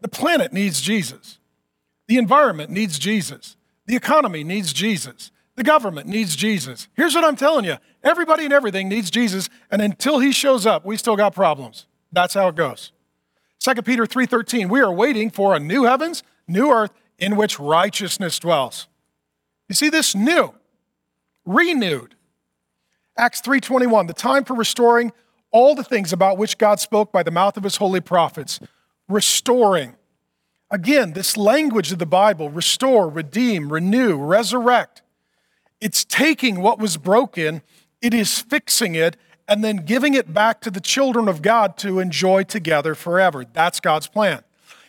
the 0.00 0.08
planet 0.08 0.52
needs 0.52 0.80
Jesus, 0.80 1.38
the 2.08 2.18
environment 2.18 2.70
needs 2.70 2.98
Jesus, 2.98 3.56
the 3.86 3.96
economy 3.96 4.44
needs 4.44 4.72
Jesus. 4.72 5.30
The 5.54 5.62
government 5.62 6.08
needs 6.08 6.34
Jesus. 6.34 6.88
Here's 6.94 7.14
what 7.14 7.24
I'm 7.24 7.36
telling 7.36 7.66
you 7.66 7.76
everybody 8.02 8.44
and 8.44 8.54
everything 8.54 8.88
needs 8.88 9.10
Jesus, 9.10 9.50
and 9.70 9.82
until 9.82 10.18
he 10.18 10.32
shows 10.32 10.64
up, 10.64 10.84
we 10.84 10.96
still 10.96 11.14
got 11.14 11.34
problems. 11.34 11.86
That's 12.10 12.34
how 12.34 12.48
it 12.48 12.54
goes. 12.54 12.92
2 13.58 13.82
Peter 13.82 14.06
3:13, 14.06 14.68
we 14.68 14.80
are 14.80 14.92
waiting 14.92 15.30
for 15.30 15.54
a 15.54 15.60
new 15.60 15.84
heavens, 15.84 16.22
new 16.48 16.70
earth 16.72 16.90
in 17.22 17.36
which 17.36 17.60
righteousness 17.60 18.40
dwells. 18.40 18.88
You 19.68 19.76
see 19.76 19.88
this 19.88 20.12
new, 20.12 20.54
renewed. 21.46 22.16
Acts 23.16 23.40
3:21, 23.40 24.08
the 24.08 24.12
time 24.12 24.44
for 24.44 24.54
restoring 24.54 25.12
all 25.52 25.76
the 25.76 25.84
things 25.84 26.12
about 26.12 26.36
which 26.36 26.58
God 26.58 26.80
spoke 26.80 27.12
by 27.12 27.22
the 27.22 27.30
mouth 27.30 27.56
of 27.56 27.62
his 27.62 27.76
holy 27.76 28.00
prophets. 28.00 28.58
Restoring. 29.08 29.94
Again, 30.68 31.12
this 31.12 31.36
language 31.36 31.92
of 31.92 32.00
the 32.00 32.06
Bible, 32.06 32.50
restore, 32.50 33.08
redeem, 33.08 33.72
renew, 33.72 34.16
resurrect. 34.16 35.02
It's 35.80 36.04
taking 36.04 36.60
what 36.60 36.80
was 36.80 36.96
broken, 36.96 37.62
it 38.00 38.12
is 38.12 38.40
fixing 38.40 38.96
it, 38.96 39.16
and 39.46 39.62
then 39.62 39.76
giving 39.76 40.14
it 40.14 40.34
back 40.34 40.60
to 40.62 40.72
the 40.72 40.80
children 40.80 41.28
of 41.28 41.40
God 41.40 41.76
to 41.78 42.00
enjoy 42.00 42.42
together 42.42 42.96
forever. 42.96 43.44
That's 43.44 43.78
God's 43.78 44.08
plan. 44.08 44.42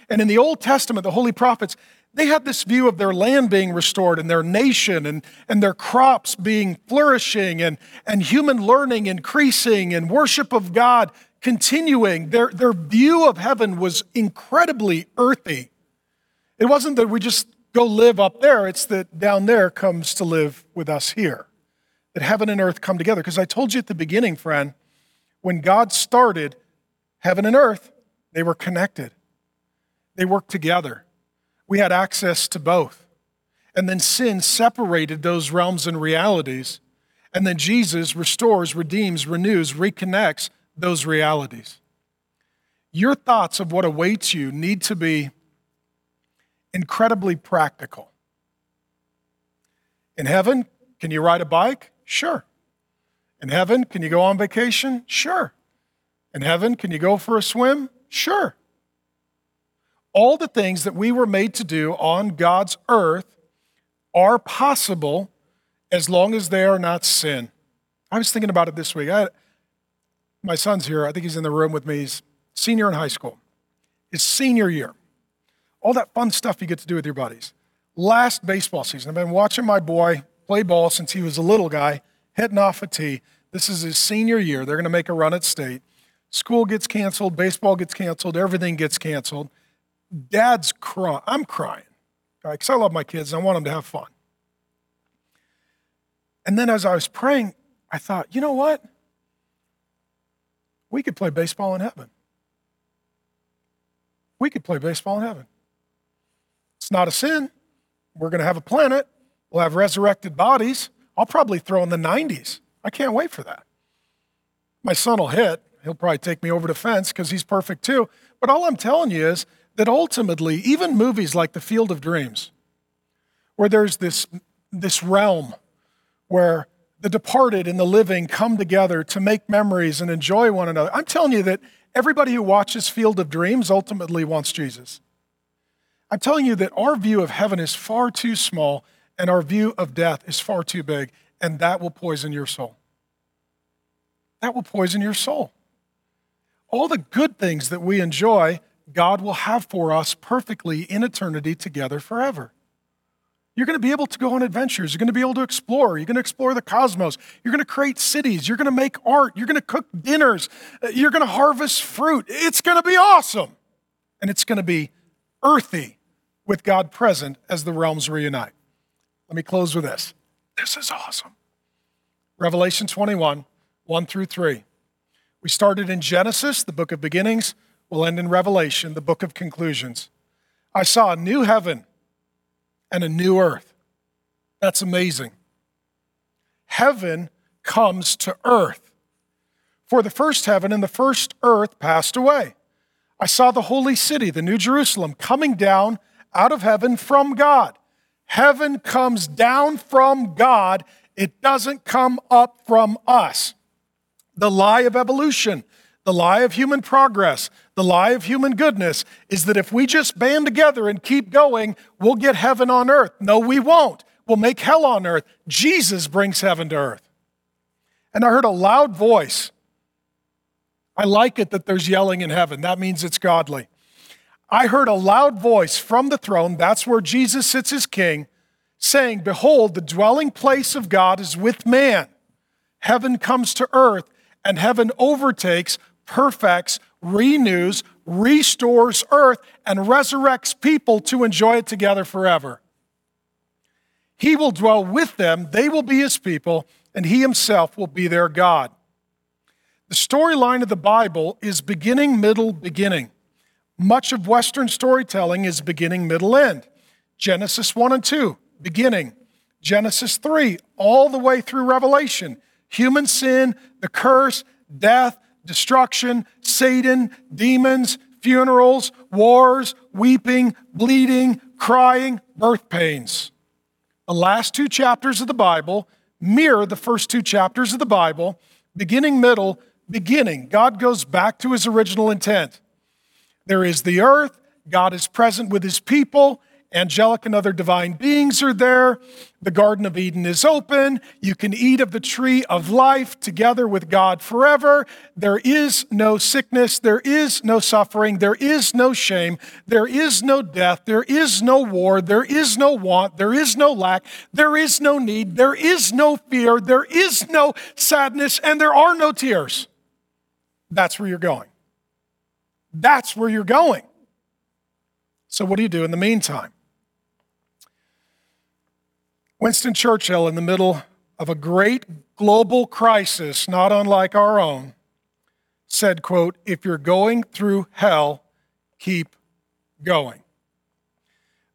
And 0.09 0.19
in 0.19 0.27
the 0.27 0.37
Old 0.39 0.61
Testament, 0.61 1.03
the 1.03 1.11
holy 1.11 1.31
prophets, 1.31 1.75
they 2.13 2.27
had 2.27 2.45
this 2.45 2.63
view 2.63 2.87
of 2.87 2.97
their 2.97 3.13
land 3.13 3.49
being 3.49 3.73
restored 3.73 4.19
and 4.19 4.29
their 4.29 4.43
nation 4.43 5.05
and, 5.05 5.23
and 5.49 5.63
their 5.63 5.73
crops 5.73 6.35
being 6.35 6.77
flourishing 6.87 7.61
and, 7.61 7.77
and 8.05 8.21
human 8.21 8.65
learning 8.65 9.07
increasing 9.07 9.93
and 9.93 10.09
worship 10.09 10.53
of 10.53 10.73
God 10.73 11.11
continuing. 11.41 12.29
Their, 12.29 12.49
their 12.53 12.73
view 12.73 13.27
of 13.27 13.37
heaven 13.37 13.77
was 13.77 14.03
incredibly 14.13 15.07
earthy. 15.17 15.71
It 16.59 16.65
wasn't 16.65 16.97
that 16.97 17.09
we 17.09 17.19
just 17.19 17.47
go 17.73 17.85
live 17.85 18.19
up 18.19 18.41
there, 18.41 18.67
it's 18.67 18.85
that 18.85 19.17
down 19.17 19.47
there 19.47 19.71
comes 19.71 20.13
to 20.13 20.23
live 20.23 20.63
with 20.75 20.87
us 20.87 21.11
here 21.11 21.47
that 22.13 22.23
heaven 22.23 22.49
and 22.49 22.61
earth 22.61 22.81
come 22.81 22.97
together. 22.97 23.21
Because 23.21 23.37
I 23.37 23.45
told 23.45 23.73
you 23.73 23.79
at 23.79 23.87
the 23.87 23.95
beginning, 23.95 24.35
friend, 24.35 24.73
when 25.41 25.61
God 25.61 25.91
started 25.91 26.55
heaven 27.19 27.45
and 27.45 27.55
earth, 27.55 27.91
they 28.31 28.43
were 28.43 28.55
connected, 28.55 29.11
they 30.15 30.25
worked 30.25 30.49
together. 30.49 31.02
We 31.73 31.79
had 31.79 31.91
access 31.91 32.47
to 32.49 32.59
both. 32.59 33.03
And 33.75 33.89
then 33.89 33.99
sin 33.99 34.41
separated 34.41 35.23
those 35.23 35.49
realms 35.49 35.87
and 35.87 35.99
realities. 35.99 36.79
And 37.33 37.47
then 37.47 37.57
Jesus 37.57 38.15
restores, 38.15 38.75
redeems, 38.75 39.25
renews, 39.25 39.73
reconnects 39.73 40.51
those 40.77 41.07
realities. 41.07 41.79
Your 42.91 43.15
thoughts 43.15 43.59
of 43.59 43.71
what 43.71 43.85
awaits 43.85 44.35
you 44.35 44.51
need 44.51 44.83
to 44.83 44.95
be 44.95 45.31
incredibly 46.75 47.35
practical. 47.35 48.11
In 50.15 50.27
heaven, 50.27 50.67
can 50.99 51.09
you 51.09 51.21
ride 51.21 51.41
a 51.41 51.45
bike? 51.45 51.89
Sure. 52.05 52.45
In 53.41 53.49
heaven, 53.49 53.83
can 53.85 54.03
you 54.03 54.09
go 54.09 54.21
on 54.21 54.37
vacation? 54.37 55.05
Sure. 55.07 55.55
In 56.35 56.43
heaven, 56.43 56.75
can 56.75 56.91
you 56.91 56.99
go 56.99 57.17
for 57.17 57.35
a 57.35 57.41
swim? 57.41 57.89
Sure. 58.09 58.55
All 60.13 60.37
the 60.37 60.47
things 60.47 60.83
that 60.83 60.95
we 60.95 61.11
were 61.11 61.25
made 61.25 61.53
to 61.55 61.63
do 61.63 61.93
on 61.93 62.29
God's 62.29 62.77
earth 62.87 63.35
are 64.13 64.37
possible 64.37 65.31
as 65.91 66.09
long 66.09 66.33
as 66.33 66.49
they 66.49 66.63
are 66.63 66.79
not 66.79 67.03
sin. 67.03 67.51
I 68.11 68.19
was 68.19 68.31
thinking 68.31 68.49
about 68.49 68.67
it 68.67 68.75
this 68.75 68.93
week. 68.93 69.09
I, 69.09 69.27
my 70.43 70.55
son's 70.55 70.87
here. 70.87 71.05
I 71.05 71.11
think 71.11 71.23
he's 71.23 71.37
in 71.37 71.43
the 71.43 71.51
room 71.51 71.71
with 71.71 71.85
me. 71.85 71.99
He's 71.99 72.21
senior 72.53 72.87
in 72.87 72.93
high 72.93 73.07
school. 73.07 73.39
His 74.11 74.21
senior 74.21 74.69
year. 74.69 74.93
All 75.81 75.93
that 75.93 76.13
fun 76.13 76.29
stuff 76.31 76.61
you 76.61 76.67
get 76.67 76.79
to 76.79 76.87
do 76.87 76.95
with 76.95 77.05
your 77.05 77.15
buddies. 77.15 77.53
Last 77.95 78.45
baseball 78.45 78.83
season. 78.83 79.09
I've 79.09 79.15
been 79.15 79.31
watching 79.31 79.65
my 79.65 79.79
boy 79.79 80.23
play 80.45 80.63
ball 80.63 80.89
since 80.89 81.13
he 81.13 81.21
was 81.21 81.37
a 81.37 81.41
little 81.41 81.69
guy, 81.69 82.01
hitting 82.33 82.57
off 82.57 82.81
a 82.83 82.87
tee. 82.87 83.21
This 83.51 83.69
is 83.69 83.81
his 83.81 83.97
senior 83.97 84.37
year. 84.37 84.65
They're 84.65 84.75
going 84.75 84.83
to 84.83 84.89
make 84.89 85.09
a 85.09 85.13
run 85.13 85.33
at 85.33 85.43
state. 85.43 85.81
School 86.29 86.65
gets 86.65 86.87
canceled, 86.87 87.35
baseball 87.35 87.75
gets 87.75 87.93
canceled, 87.93 88.35
everything 88.35 88.75
gets 88.75 88.97
canceled. 88.97 89.49
Dad's 90.29 90.71
crying. 90.71 91.21
I'm 91.25 91.45
crying 91.45 91.85
because 92.41 92.69
I 92.69 92.75
love 92.75 92.91
my 92.91 93.03
kids 93.03 93.33
and 93.33 93.41
I 93.41 93.45
want 93.45 93.57
them 93.57 93.63
to 93.65 93.71
have 93.71 93.85
fun. 93.85 94.07
And 96.45 96.59
then 96.59 96.69
as 96.69 96.85
I 96.85 96.93
was 96.93 97.07
praying, 97.07 97.53
I 97.91 97.97
thought, 97.97 98.27
you 98.31 98.41
know 98.41 98.53
what? 98.53 98.83
We 100.89 101.01
could 101.01 101.15
play 101.15 101.29
baseball 101.29 101.73
in 101.73 101.81
heaven. 101.81 102.09
We 104.39 104.49
could 104.49 104.63
play 104.63 104.77
baseball 104.77 105.17
in 105.17 105.23
heaven. 105.23 105.47
It's 106.77 106.91
not 106.91 107.07
a 107.07 107.11
sin. 107.11 107.49
We're 108.15 108.29
going 108.29 108.39
to 108.39 108.45
have 108.45 108.57
a 108.57 108.61
planet. 108.61 109.07
We'll 109.49 109.63
have 109.63 109.75
resurrected 109.75 110.35
bodies. 110.35 110.89
I'll 111.17 111.25
probably 111.25 111.59
throw 111.59 111.81
in 111.81 111.89
the 111.89 111.97
90s. 111.97 112.59
I 112.83 112.89
can't 112.89 113.13
wait 113.13 113.31
for 113.31 113.43
that. 113.43 113.63
My 114.83 114.93
son 114.93 115.17
will 115.17 115.27
hit. 115.27 115.63
He'll 115.83 115.93
probably 115.93 116.17
take 116.17 116.43
me 116.43 116.51
over 116.51 116.67
the 116.67 116.75
fence 116.75 117.09
because 117.09 117.29
he's 117.31 117.43
perfect 117.43 117.83
too. 117.83 118.09
But 118.39 118.49
all 118.49 118.65
I'm 118.65 118.75
telling 118.75 119.11
you 119.11 119.27
is 119.27 119.45
that 119.75 119.87
ultimately, 119.87 120.55
even 120.57 120.97
movies 120.97 121.33
like 121.33 121.53
The 121.53 121.61
Field 121.61 121.91
of 121.91 122.01
Dreams, 122.01 122.51
where 123.55 123.69
there's 123.69 123.97
this, 123.97 124.27
this 124.71 125.03
realm 125.03 125.55
where 126.27 126.67
the 126.99 127.09
departed 127.09 127.67
and 127.67 127.79
the 127.79 127.85
living 127.85 128.27
come 128.27 128.57
together 128.57 129.03
to 129.03 129.19
make 129.19 129.49
memories 129.49 129.99
and 129.99 130.09
enjoy 130.09 130.51
one 130.51 130.69
another. 130.69 130.89
I'm 130.93 131.05
telling 131.05 131.33
you 131.33 131.43
that 131.43 131.59
everybody 131.93 132.33
who 132.33 132.41
watches 132.41 132.87
Field 132.87 133.19
of 133.19 133.29
Dreams 133.29 133.69
ultimately 133.69 134.23
wants 134.23 134.51
Jesus. 134.51 135.01
I'm 136.09 136.19
telling 136.19 136.45
you 136.45 136.55
that 136.55 136.71
our 136.77 136.95
view 136.95 137.21
of 137.21 137.31
heaven 137.31 137.59
is 137.59 137.75
far 137.75 138.09
too 138.11 138.35
small 138.35 138.85
and 139.17 139.29
our 139.29 139.41
view 139.41 139.73
of 139.77 139.93
death 139.93 140.27
is 140.27 140.39
far 140.39 140.63
too 140.63 140.83
big, 140.83 141.11
and 141.39 141.59
that 141.59 141.79
will 141.79 141.91
poison 141.91 142.31
your 142.31 142.45
soul. 142.45 142.77
That 144.41 144.55
will 144.55 144.63
poison 144.63 145.01
your 145.01 145.13
soul. 145.13 145.51
All 146.69 146.87
the 146.87 146.97
good 146.97 147.37
things 147.37 147.69
that 147.69 147.81
we 147.81 148.01
enjoy, 148.01 148.59
God 148.91 149.21
will 149.21 149.33
have 149.33 149.65
for 149.65 149.91
us 149.91 150.13
perfectly 150.13 150.81
in 150.83 151.03
eternity 151.03 151.55
together 151.55 151.99
forever. 151.99 152.51
You're 153.55 153.67
going 153.67 153.77
to 153.77 153.87
be 153.87 153.91
able 153.91 154.07
to 154.07 154.17
go 154.17 154.33
on 154.33 154.41
adventures. 154.41 154.93
You're 154.93 154.99
going 154.99 155.07
to 155.07 155.13
be 155.13 155.21
able 155.21 155.35
to 155.35 155.43
explore. 155.43 155.97
You're 155.97 156.07
going 156.07 156.15
to 156.15 156.19
explore 156.21 156.53
the 156.55 156.61
cosmos. 156.61 157.17
You're 157.43 157.51
going 157.51 157.63
to 157.63 157.65
create 157.65 157.99
cities. 157.99 158.47
You're 158.47 158.57
going 158.57 158.65
to 158.65 158.71
make 158.71 158.97
art. 159.05 159.37
You're 159.37 159.45
going 159.45 159.57
to 159.57 159.61
cook 159.61 159.85
dinners. 159.99 160.49
Uh, 160.81 160.87
you're 160.87 161.11
going 161.11 161.21
to 161.21 161.27
harvest 161.27 161.83
fruit. 161.83 162.25
It's 162.27 162.61
going 162.61 162.81
to 162.81 162.87
be 162.87 162.95
awesome. 162.97 163.55
and 164.21 164.29
it's 164.31 164.43
going 164.43 164.57
to 164.57 164.63
be 164.63 164.89
earthy 165.43 165.97
with 166.47 166.63
God 166.63 166.91
present 166.91 167.37
as 167.49 167.63
the 167.63 167.73
realms 167.73 168.09
reunite. 168.09 168.53
Let 169.29 169.35
me 169.35 169.43
close 169.43 169.75
with 169.75 169.83
this. 169.83 170.13
This 170.57 170.77
is 170.77 170.89
awesome. 170.89 171.35
Revelation 172.39 172.87
21, 172.87 173.45
1 173.85 174.05
through 174.05 174.25
3. 174.25 174.63
We 175.41 175.49
started 175.49 175.89
in 175.89 176.01
Genesis, 176.01 176.63
the 176.63 176.71
book 176.71 176.91
of 176.91 177.01
beginnings. 177.01 177.53
We'll 177.93 178.07
end 178.07 178.17
in 178.17 178.27
Revelation, 178.27 178.95
the 178.95 179.01
book 179.01 179.21
of 179.21 179.35
conclusions. 179.35 180.09
I 180.73 180.81
saw 180.81 181.11
a 181.11 181.15
new 181.15 181.43
heaven 181.43 181.85
and 182.91 183.03
a 183.03 183.07
new 183.07 183.37
earth. 183.37 183.75
That's 184.59 184.81
amazing. 184.81 185.29
Heaven 186.65 187.29
comes 187.61 188.15
to 188.15 188.35
earth. 188.45 188.89
For 189.85 190.01
the 190.01 190.09
first 190.09 190.47
heaven 190.47 190.71
and 190.71 190.81
the 190.81 190.87
first 190.87 191.35
earth 191.43 191.77
passed 191.77 192.17
away. 192.17 192.55
I 193.19 193.27
saw 193.27 193.51
the 193.51 193.61
holy 193.61 193.95
city, 193.95 194.31
the 194.31 194.41
New 194.41 194.57
Jerusalem, 194.57 195.13
coming 195.13 195.53
down 195.53 195.99
out 196.33 196.51
of 196.51 196.63
heaven 196.63 196.97
from 196.97 197.35
God. 197.35 197.77
Heaven 198.25 198.79
comes 198.79 199.27
down 199.27 199.77
from 199.77 200.33
God, 200.33 200.83
it 201.15 201.41
doesn't 201.41 201.85
come 201.85 202.19
up 202.31 202.59
from 202.65 202.97
us. 203.05 203.53
The 204.35 204.49
lie 204.49 204.81
of 204.81 204.95
evolution, 204.95 205.63
the 206.05 206.13
lie 206.13 206.41
of 206.41 206.53
human 206.53 206.81
progress, 206.81 207.49
the 207.75 207.83
lie 207.83 208.11
of 208.11 208.25
human 208.25 208.55
goodness 208.55 209.05
is 209.29 209.45
that 209.45 209.57
if 209.57 209.71
we 209.71 209.85
just 209.85 210.19
band 210.19 210.45
together 210.45 210.89
and 210.89 211.01
keep 211.01 211.29
going, 211.29 211.75
we'll 211.99 212.15
get 212.15 212.35
heaven 212.35 212.69
on 212.69 212.89
earth. 212.89 213.11
No, 213.19 213.39
we 213.39 213.59
won't. 213.59 214.03
We'll 214.27 214.37
make 214.37 214.59
hell 214.59 214.85
on 214.85 215.05
earth. 215.05 215.23
Jesus 215.47 216.07
brings 216.07 216.41
heaven 216.41 216.69
to 216.69 216.75
earth. 216.75 217.09
And 218.13 218.23
I 218.23 218.29
heard 218.29 218.45
a 218.45 218.49
loud 218.49 218.95
voice. 218.95 219.51
I 220.95 221.05
like 221.05 221.39
it 221.39 221.49
that 221.51 221.65
there's 221.65 221.89
yelling 221.89 222.21
in 222.21 222.29
heaven. 222.29 222.61
That 222.61 222.79
means 222.79 223.03
it's 223.03 223.17
godly. 223.17 223.67
I 224.49 224.67
heard 224.67 224.87
a 224.87 224.93
loud 224.93 225.39
voice 225.39 225.79
from 225.79 226.09
the 226.09 226.17
throne, 226.17 226.57
that's 226.57 226.85
where 226.85 227.01
Jesus 227.01 227.47
sits 227.47 227.73
as 227.73 227.87
king, 227.87 228.27
saying, 228.77 229.21
Behold, 229.21 229.73
the 229.73 229.81
dwelling 229.81 230.29
place 230.29 230.75
of 230.75 230.89
God 230.89 231.19
is 231.19 231.35
with 231.35 231.65
man. 231.65 232.07
Heaven 232.79 233.17
comes 233.17 233.53
to 233.55 233.67
earth, 233.73 234.07
and 234.45 234.59
heaven 234.59 234.91
overtakes, 234.99 235.79
perfects, 236.05 236.79
renews, 237.01 237.83
restores 238.05 239.03
earth, 239.11 239.39
and 239.65 239.79
resurrects 239.79 240.59
people 240.59 240.99
to 241.01 241.23
enjoy 241.23 241.57
it 241.57 241.65
together 241.65 242.05
forever. 242.05 242.61
He 244.17 244.35
will 244.35 244.51
dwell 244.51 244.85
with 244.85 245.17
them, 245.17 245.49
they 245.51 245.69
will 245.69 245.83
be 245.83 245.99
his 245.99 246.17
people, 246.17 246.67
and 246.95 247.05
he 247.05 247.21
himself 247.21 247.77
will 247.77 247.87
be 247.87 248.07
their 248.07 248.29
God. 248.29 248.71
The 249.89 249.95
storyline 249.95 250.63
of 250.63 250.69
the 250.69 250.75
Bible 250.75 251.37
is 251.41 251.61
beginning, 251.61 252.19
middle, 252.19 252.53
beginning. 252.53 253.11
Much 253.77 254.11
of 254.11 254.27
Western 254.27 254.67
storytelling 254.67 255.45
is 255.45 255.61
beginning, 255.61 256.07
middle, 256.07 256.35
end. 256.35 256.67
Genesis 257.17 257.75
1 257.75 257.91
and 257.91 258.03
2, 258.03 258.37
beginning. 258.61 259.13
Genesis 259.61 260.17
3, 260.17 260.57
all 260.77 261.09
the 261.09 261.17
way 261.17 261.41
through 261.41 261.63
Revelation. 261.63 262.41
Human 262.69 263.07
sin, 263.07 263.55
the 263.81 263.87
curse, 263.87 264.43
death, 264.75 265.17
destruction, 265.45 266.25
Satan, 266.41 267.11
demons, 267.33 267.97
funerals, 268.21 268.91
wars, 269.11 269.75
weeping, 269.93 270.55
bleeding, 270.73 271.41
crying, 271.57 272.21
birth 272.35 272.69
pains. 272.69 273.31
The 274.07 274.13
last 274.13 274.53
two 274.53 274.67
chapters 274.67 275.21
of 275.21 275.27
the 275.27 275.33
Bible 275.33 275.87
mirror 276.23 276.65
the 276.65 276.75
first 276.75 277.09
two 277.09 277.21
chapters 277.21 277.73
of 277.73 277.79
the 277.79 277.85
Bible, 277.85 278.39
beginning, 278.75 279.19
middle, 279.19 279.59
beginning. 279.89 280.47
God 280.47 280.79
goes 280.79 281.03
back 281.03 281.37
to 281.39 281.51
his 281.51 281.67
original 281.67 282.09
intent. 282.09 282.61
There 283.45 283.63
is 283.63 283.83
the 283.83 283.99
earth, 283.99 284.39
God 284.69 284.93
is 284.93 285.07
present 285.07 285.49
with 285.49 285.63
his 285.63 285.81
people, 285.81 286.41
Angelic 286.73 287.25
and 287.25 287.35
other 287.35 287.53
divine 287.53 287.93
beings 287.93 288.41
are 288.41 288.53
there. 288.53 288.99
The 289.41 289.51
Garden 289.51 289.85
of 289.85 289.97
Eden 289.97 290.25
is 290.25 290.43
open. 290.43 291.01
You 291.21 291.35
can 291.35 291.53
eat 291.53 291.81
of 291.81 291.91
the 291.91 291.99
tree 291.99 292.43
of 292.45 292.69
life 292.69 293.19
together 293.19 293.67
with 293.67 293.89
God 293.89 294.21
forever. 294.21 294.87
There 295.15 295.39
is 295.43 295.85
no 295.91 296.17
sickness. 296.17 296.79
There 296.79 297.01
is 297.01 297.43
no 297.43 297.59
suffering. 297.59 298.17
There 298.17 298.35
is 298.35 298.73
no 298.73 298.93
shame. 298.93 299.37
There 299.67 299.85
is 299.85 300.23
no 300.23 300.41
death. 300.41 300.83
There 300.85 301.03
is 301.03 301.41
no 301.41 301.59
war. 301.59 302.01
There 302.01 302.23
is 302.23 302.57
no 302.57 302.73
want. 302.73 303.17
There 303.17 303.33
is 303.33 303.55
no 303.55 303.71
lack. 303.71 304.05
There 304.31 304.55
is 304.55 304.81
no 304.81 304.97
need. 304.97 305.35
There 305.35 305.53
is 305.53 305.93
no 305.93 306.17
fear. 306.17 306.59
There 306.59 306.85
is 306.85 307.29
no 307.29 307.53
sadness. 307.75 308.39
And 308.39 308.59
there 308.59 308.73
are 308.73 308.95
no 308.95 309.11
tears. 309.11 309.67
That's 310.71 310.99
where 310.99 311.07
you're 311.07 311.19
going. 311.19 311.49
That's 312.73 313.15
where 313.15 313.29
you're 313.29 313.43
going. 313.43 313.83
So, 315.27 315.45
what 315.45 315.57
do 315.57 315.63
you 315.63 315.69
do 315.69 315.83
in 315.83 315.91
the 315.91 315.97
meantime? 315.97 316.52
Winston 319.43 319.73
Churchill, 319.73 320.25
in 320.29 320.35
the 320.35 320.41
middle 320.41 320.83
of 321.19 321.27
a 321.27 321.35
great 321.35 322.15
global 322.15 322.65
crisis, 322.65 323.45
not 323.45 323.73
unlike 323.73 324.15
our 324.15 324.39
own, 324.39 324.73
said, 325.67 326.01
quote, 326.01 326.37
if 326.45 326.63
you're 326.63 326.77
going 326.77 327.23
through 327.23 327.67
hell, 327.71 328.23
keep 328.79 329.17
going. 329.83 330.23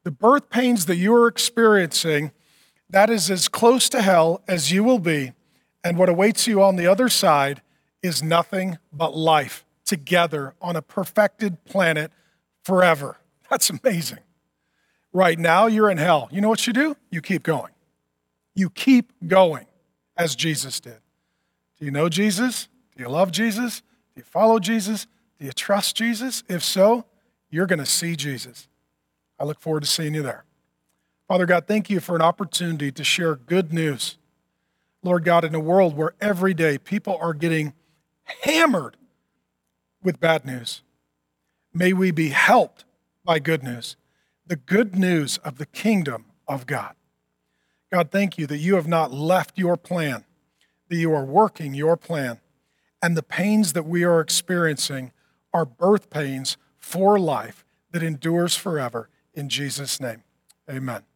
The 0.05 0.11
birth 0.11 0.51
pains 0.51 0.85
that 0.85 0.97
you 0.97 1.15
are 1.15 1.27
experiencing, 1.27 2.33
that 2.91 3.09
is 3.09 3.31
as 3.31 3.49
close 3.49 3.89
to 3.89 4.03
hell 4.03 4.43
as 4.47 4.71
you 4.71 4.85
will 4.85 4.99
be, 4.99 5.33
and 5.83 5.97
what 5.97 6.11
awaits 6.11 6.47
you 6.47 6.63
on 6.63 6.77
the 6.77 6.87
other 6.87 7.09
side 7.09 7.63
is 8.03 8.23
nothing 8.23 8.77
but 8.93 9.17
life 9.17 9.65
together 9.87 10.55
on 10.61 10.77
a 10.77 10.83
perfected 10.83 11.65
planet 11.65 12.13
forever. 12.63 13.17
That's 13.49 13.71
amazing. 13.71 14.19
Right 15.11 15.39
now, 15.39 15.69
you're 15.69 15.91
in 15.91 15.97
hell. 15.97 16.29
You 16.31 16.43
know 16.43 16.51
what 16.51 16.67
you 16.67 16.75
do? 16.75 16.95
You 17.11 17.23
keep 17.23 17.43
going. 17.43 17.73
You 18.59 18.71
keep 18.71 19.13
going 19.25 19.67
as 20.17 20.35
Jesus 20.35 20.81
did. 20.81 20.99
Do 21.79 21.85
you 21.85 21.93
know 21.93 22.09
Jesus? 22.09 22.67
Do 22.97 23.05
you 23.05 23.09
love 23.09 23.31
Jesus? 23.31 23.83
Do 24.17 24.17
you 24.17 24.25
follow 24.25 24.59
Jesus? 24.59 25.07
Do 25.39 25.47
you 25.47 25.53
trust 25.53 25.95
Jesus? 25.95 26.43
If 26.49 26.65
so, 26.65 27.05
you're 27.51 27.69
going 27.69 27.79
to 27.79 27.87
see 27.87 28.17
Jesus. 28.17 28.67
I 29.39 29.45
look 29.45 29.61
forward 29.61 29.85
to 29.85 29.89
seeing 29.89 30.13
you 30.13 30.23
there. 30.23 30.45
Father 31.29 31.47
God, 31.47 31.69
thank 31.69 31.89
you 31.89 32.01
for 32.01 32.17
an 32.17 32.21
opportunity 32.21 32.91
to 32.91 33.05
share 33.05 33.37
good 33.37 33.73
news. 33.73 34.19
Lord 35.05 35.25
God, 35.25 35.45
in 35.45 35.55
a 35.55 35.61
world 35.61 35.97
where 35.97 36.15
every 36.21 36.53
day 36.53 36.79
people 36.79 37.17
are 37.21 37.35
getting 37.35 37.75
hammered 38.43 38.97
with 40.03 40.19
bad 40.19 40.45
news, 40.45 40.83
may 41.73 41.93
we 41.93 42.11
be 42.11 42.31
helped 42.31 42.85
by 43.25 43.39
good 43.39 43.63
news, 43.63 43.97
the 44.45 44.57
good 44.57 44.97
news 44.97 45.39
of 45.45 45.59
the 45.59 45.67
kingdom 45.67 46.25
of 46.49 46.67
God. 46.67 46.97
God, 47.91 48.11
thank 48.11 48.37
you 48.37 48.47
that 48.47 48.59
you 48.59 48.75
have 48.75 48.87
not 48.87 49.13
left 49.13 49.59
your 49.59 49.77
plan, 49.77 50.25
that 50.89 50.97
you 50.97 51.13
are 51.13 51.25
working 51.25 51.75
your 51.75 51.97
plan. 51.97 52.41
And 53.03 53.17
the 53.17 53.23
pains 53.23 53.73
that 53.73 53.87
we 53.87 54.05
are 54.05 54.21
experiencing 54.21 55.13
are 55.55 55.65
birth 55.65 56.11
pains 56.11 56.57
for 56.79 57.19
life 57.19 57.65
that 57.93 58.03
endures 58.03 58.55
forever. 58.55 59.09
In 59.35 59.49
Jesus' 59.49 60.01
name, 60.01 60.23
amen. 60.69 61.08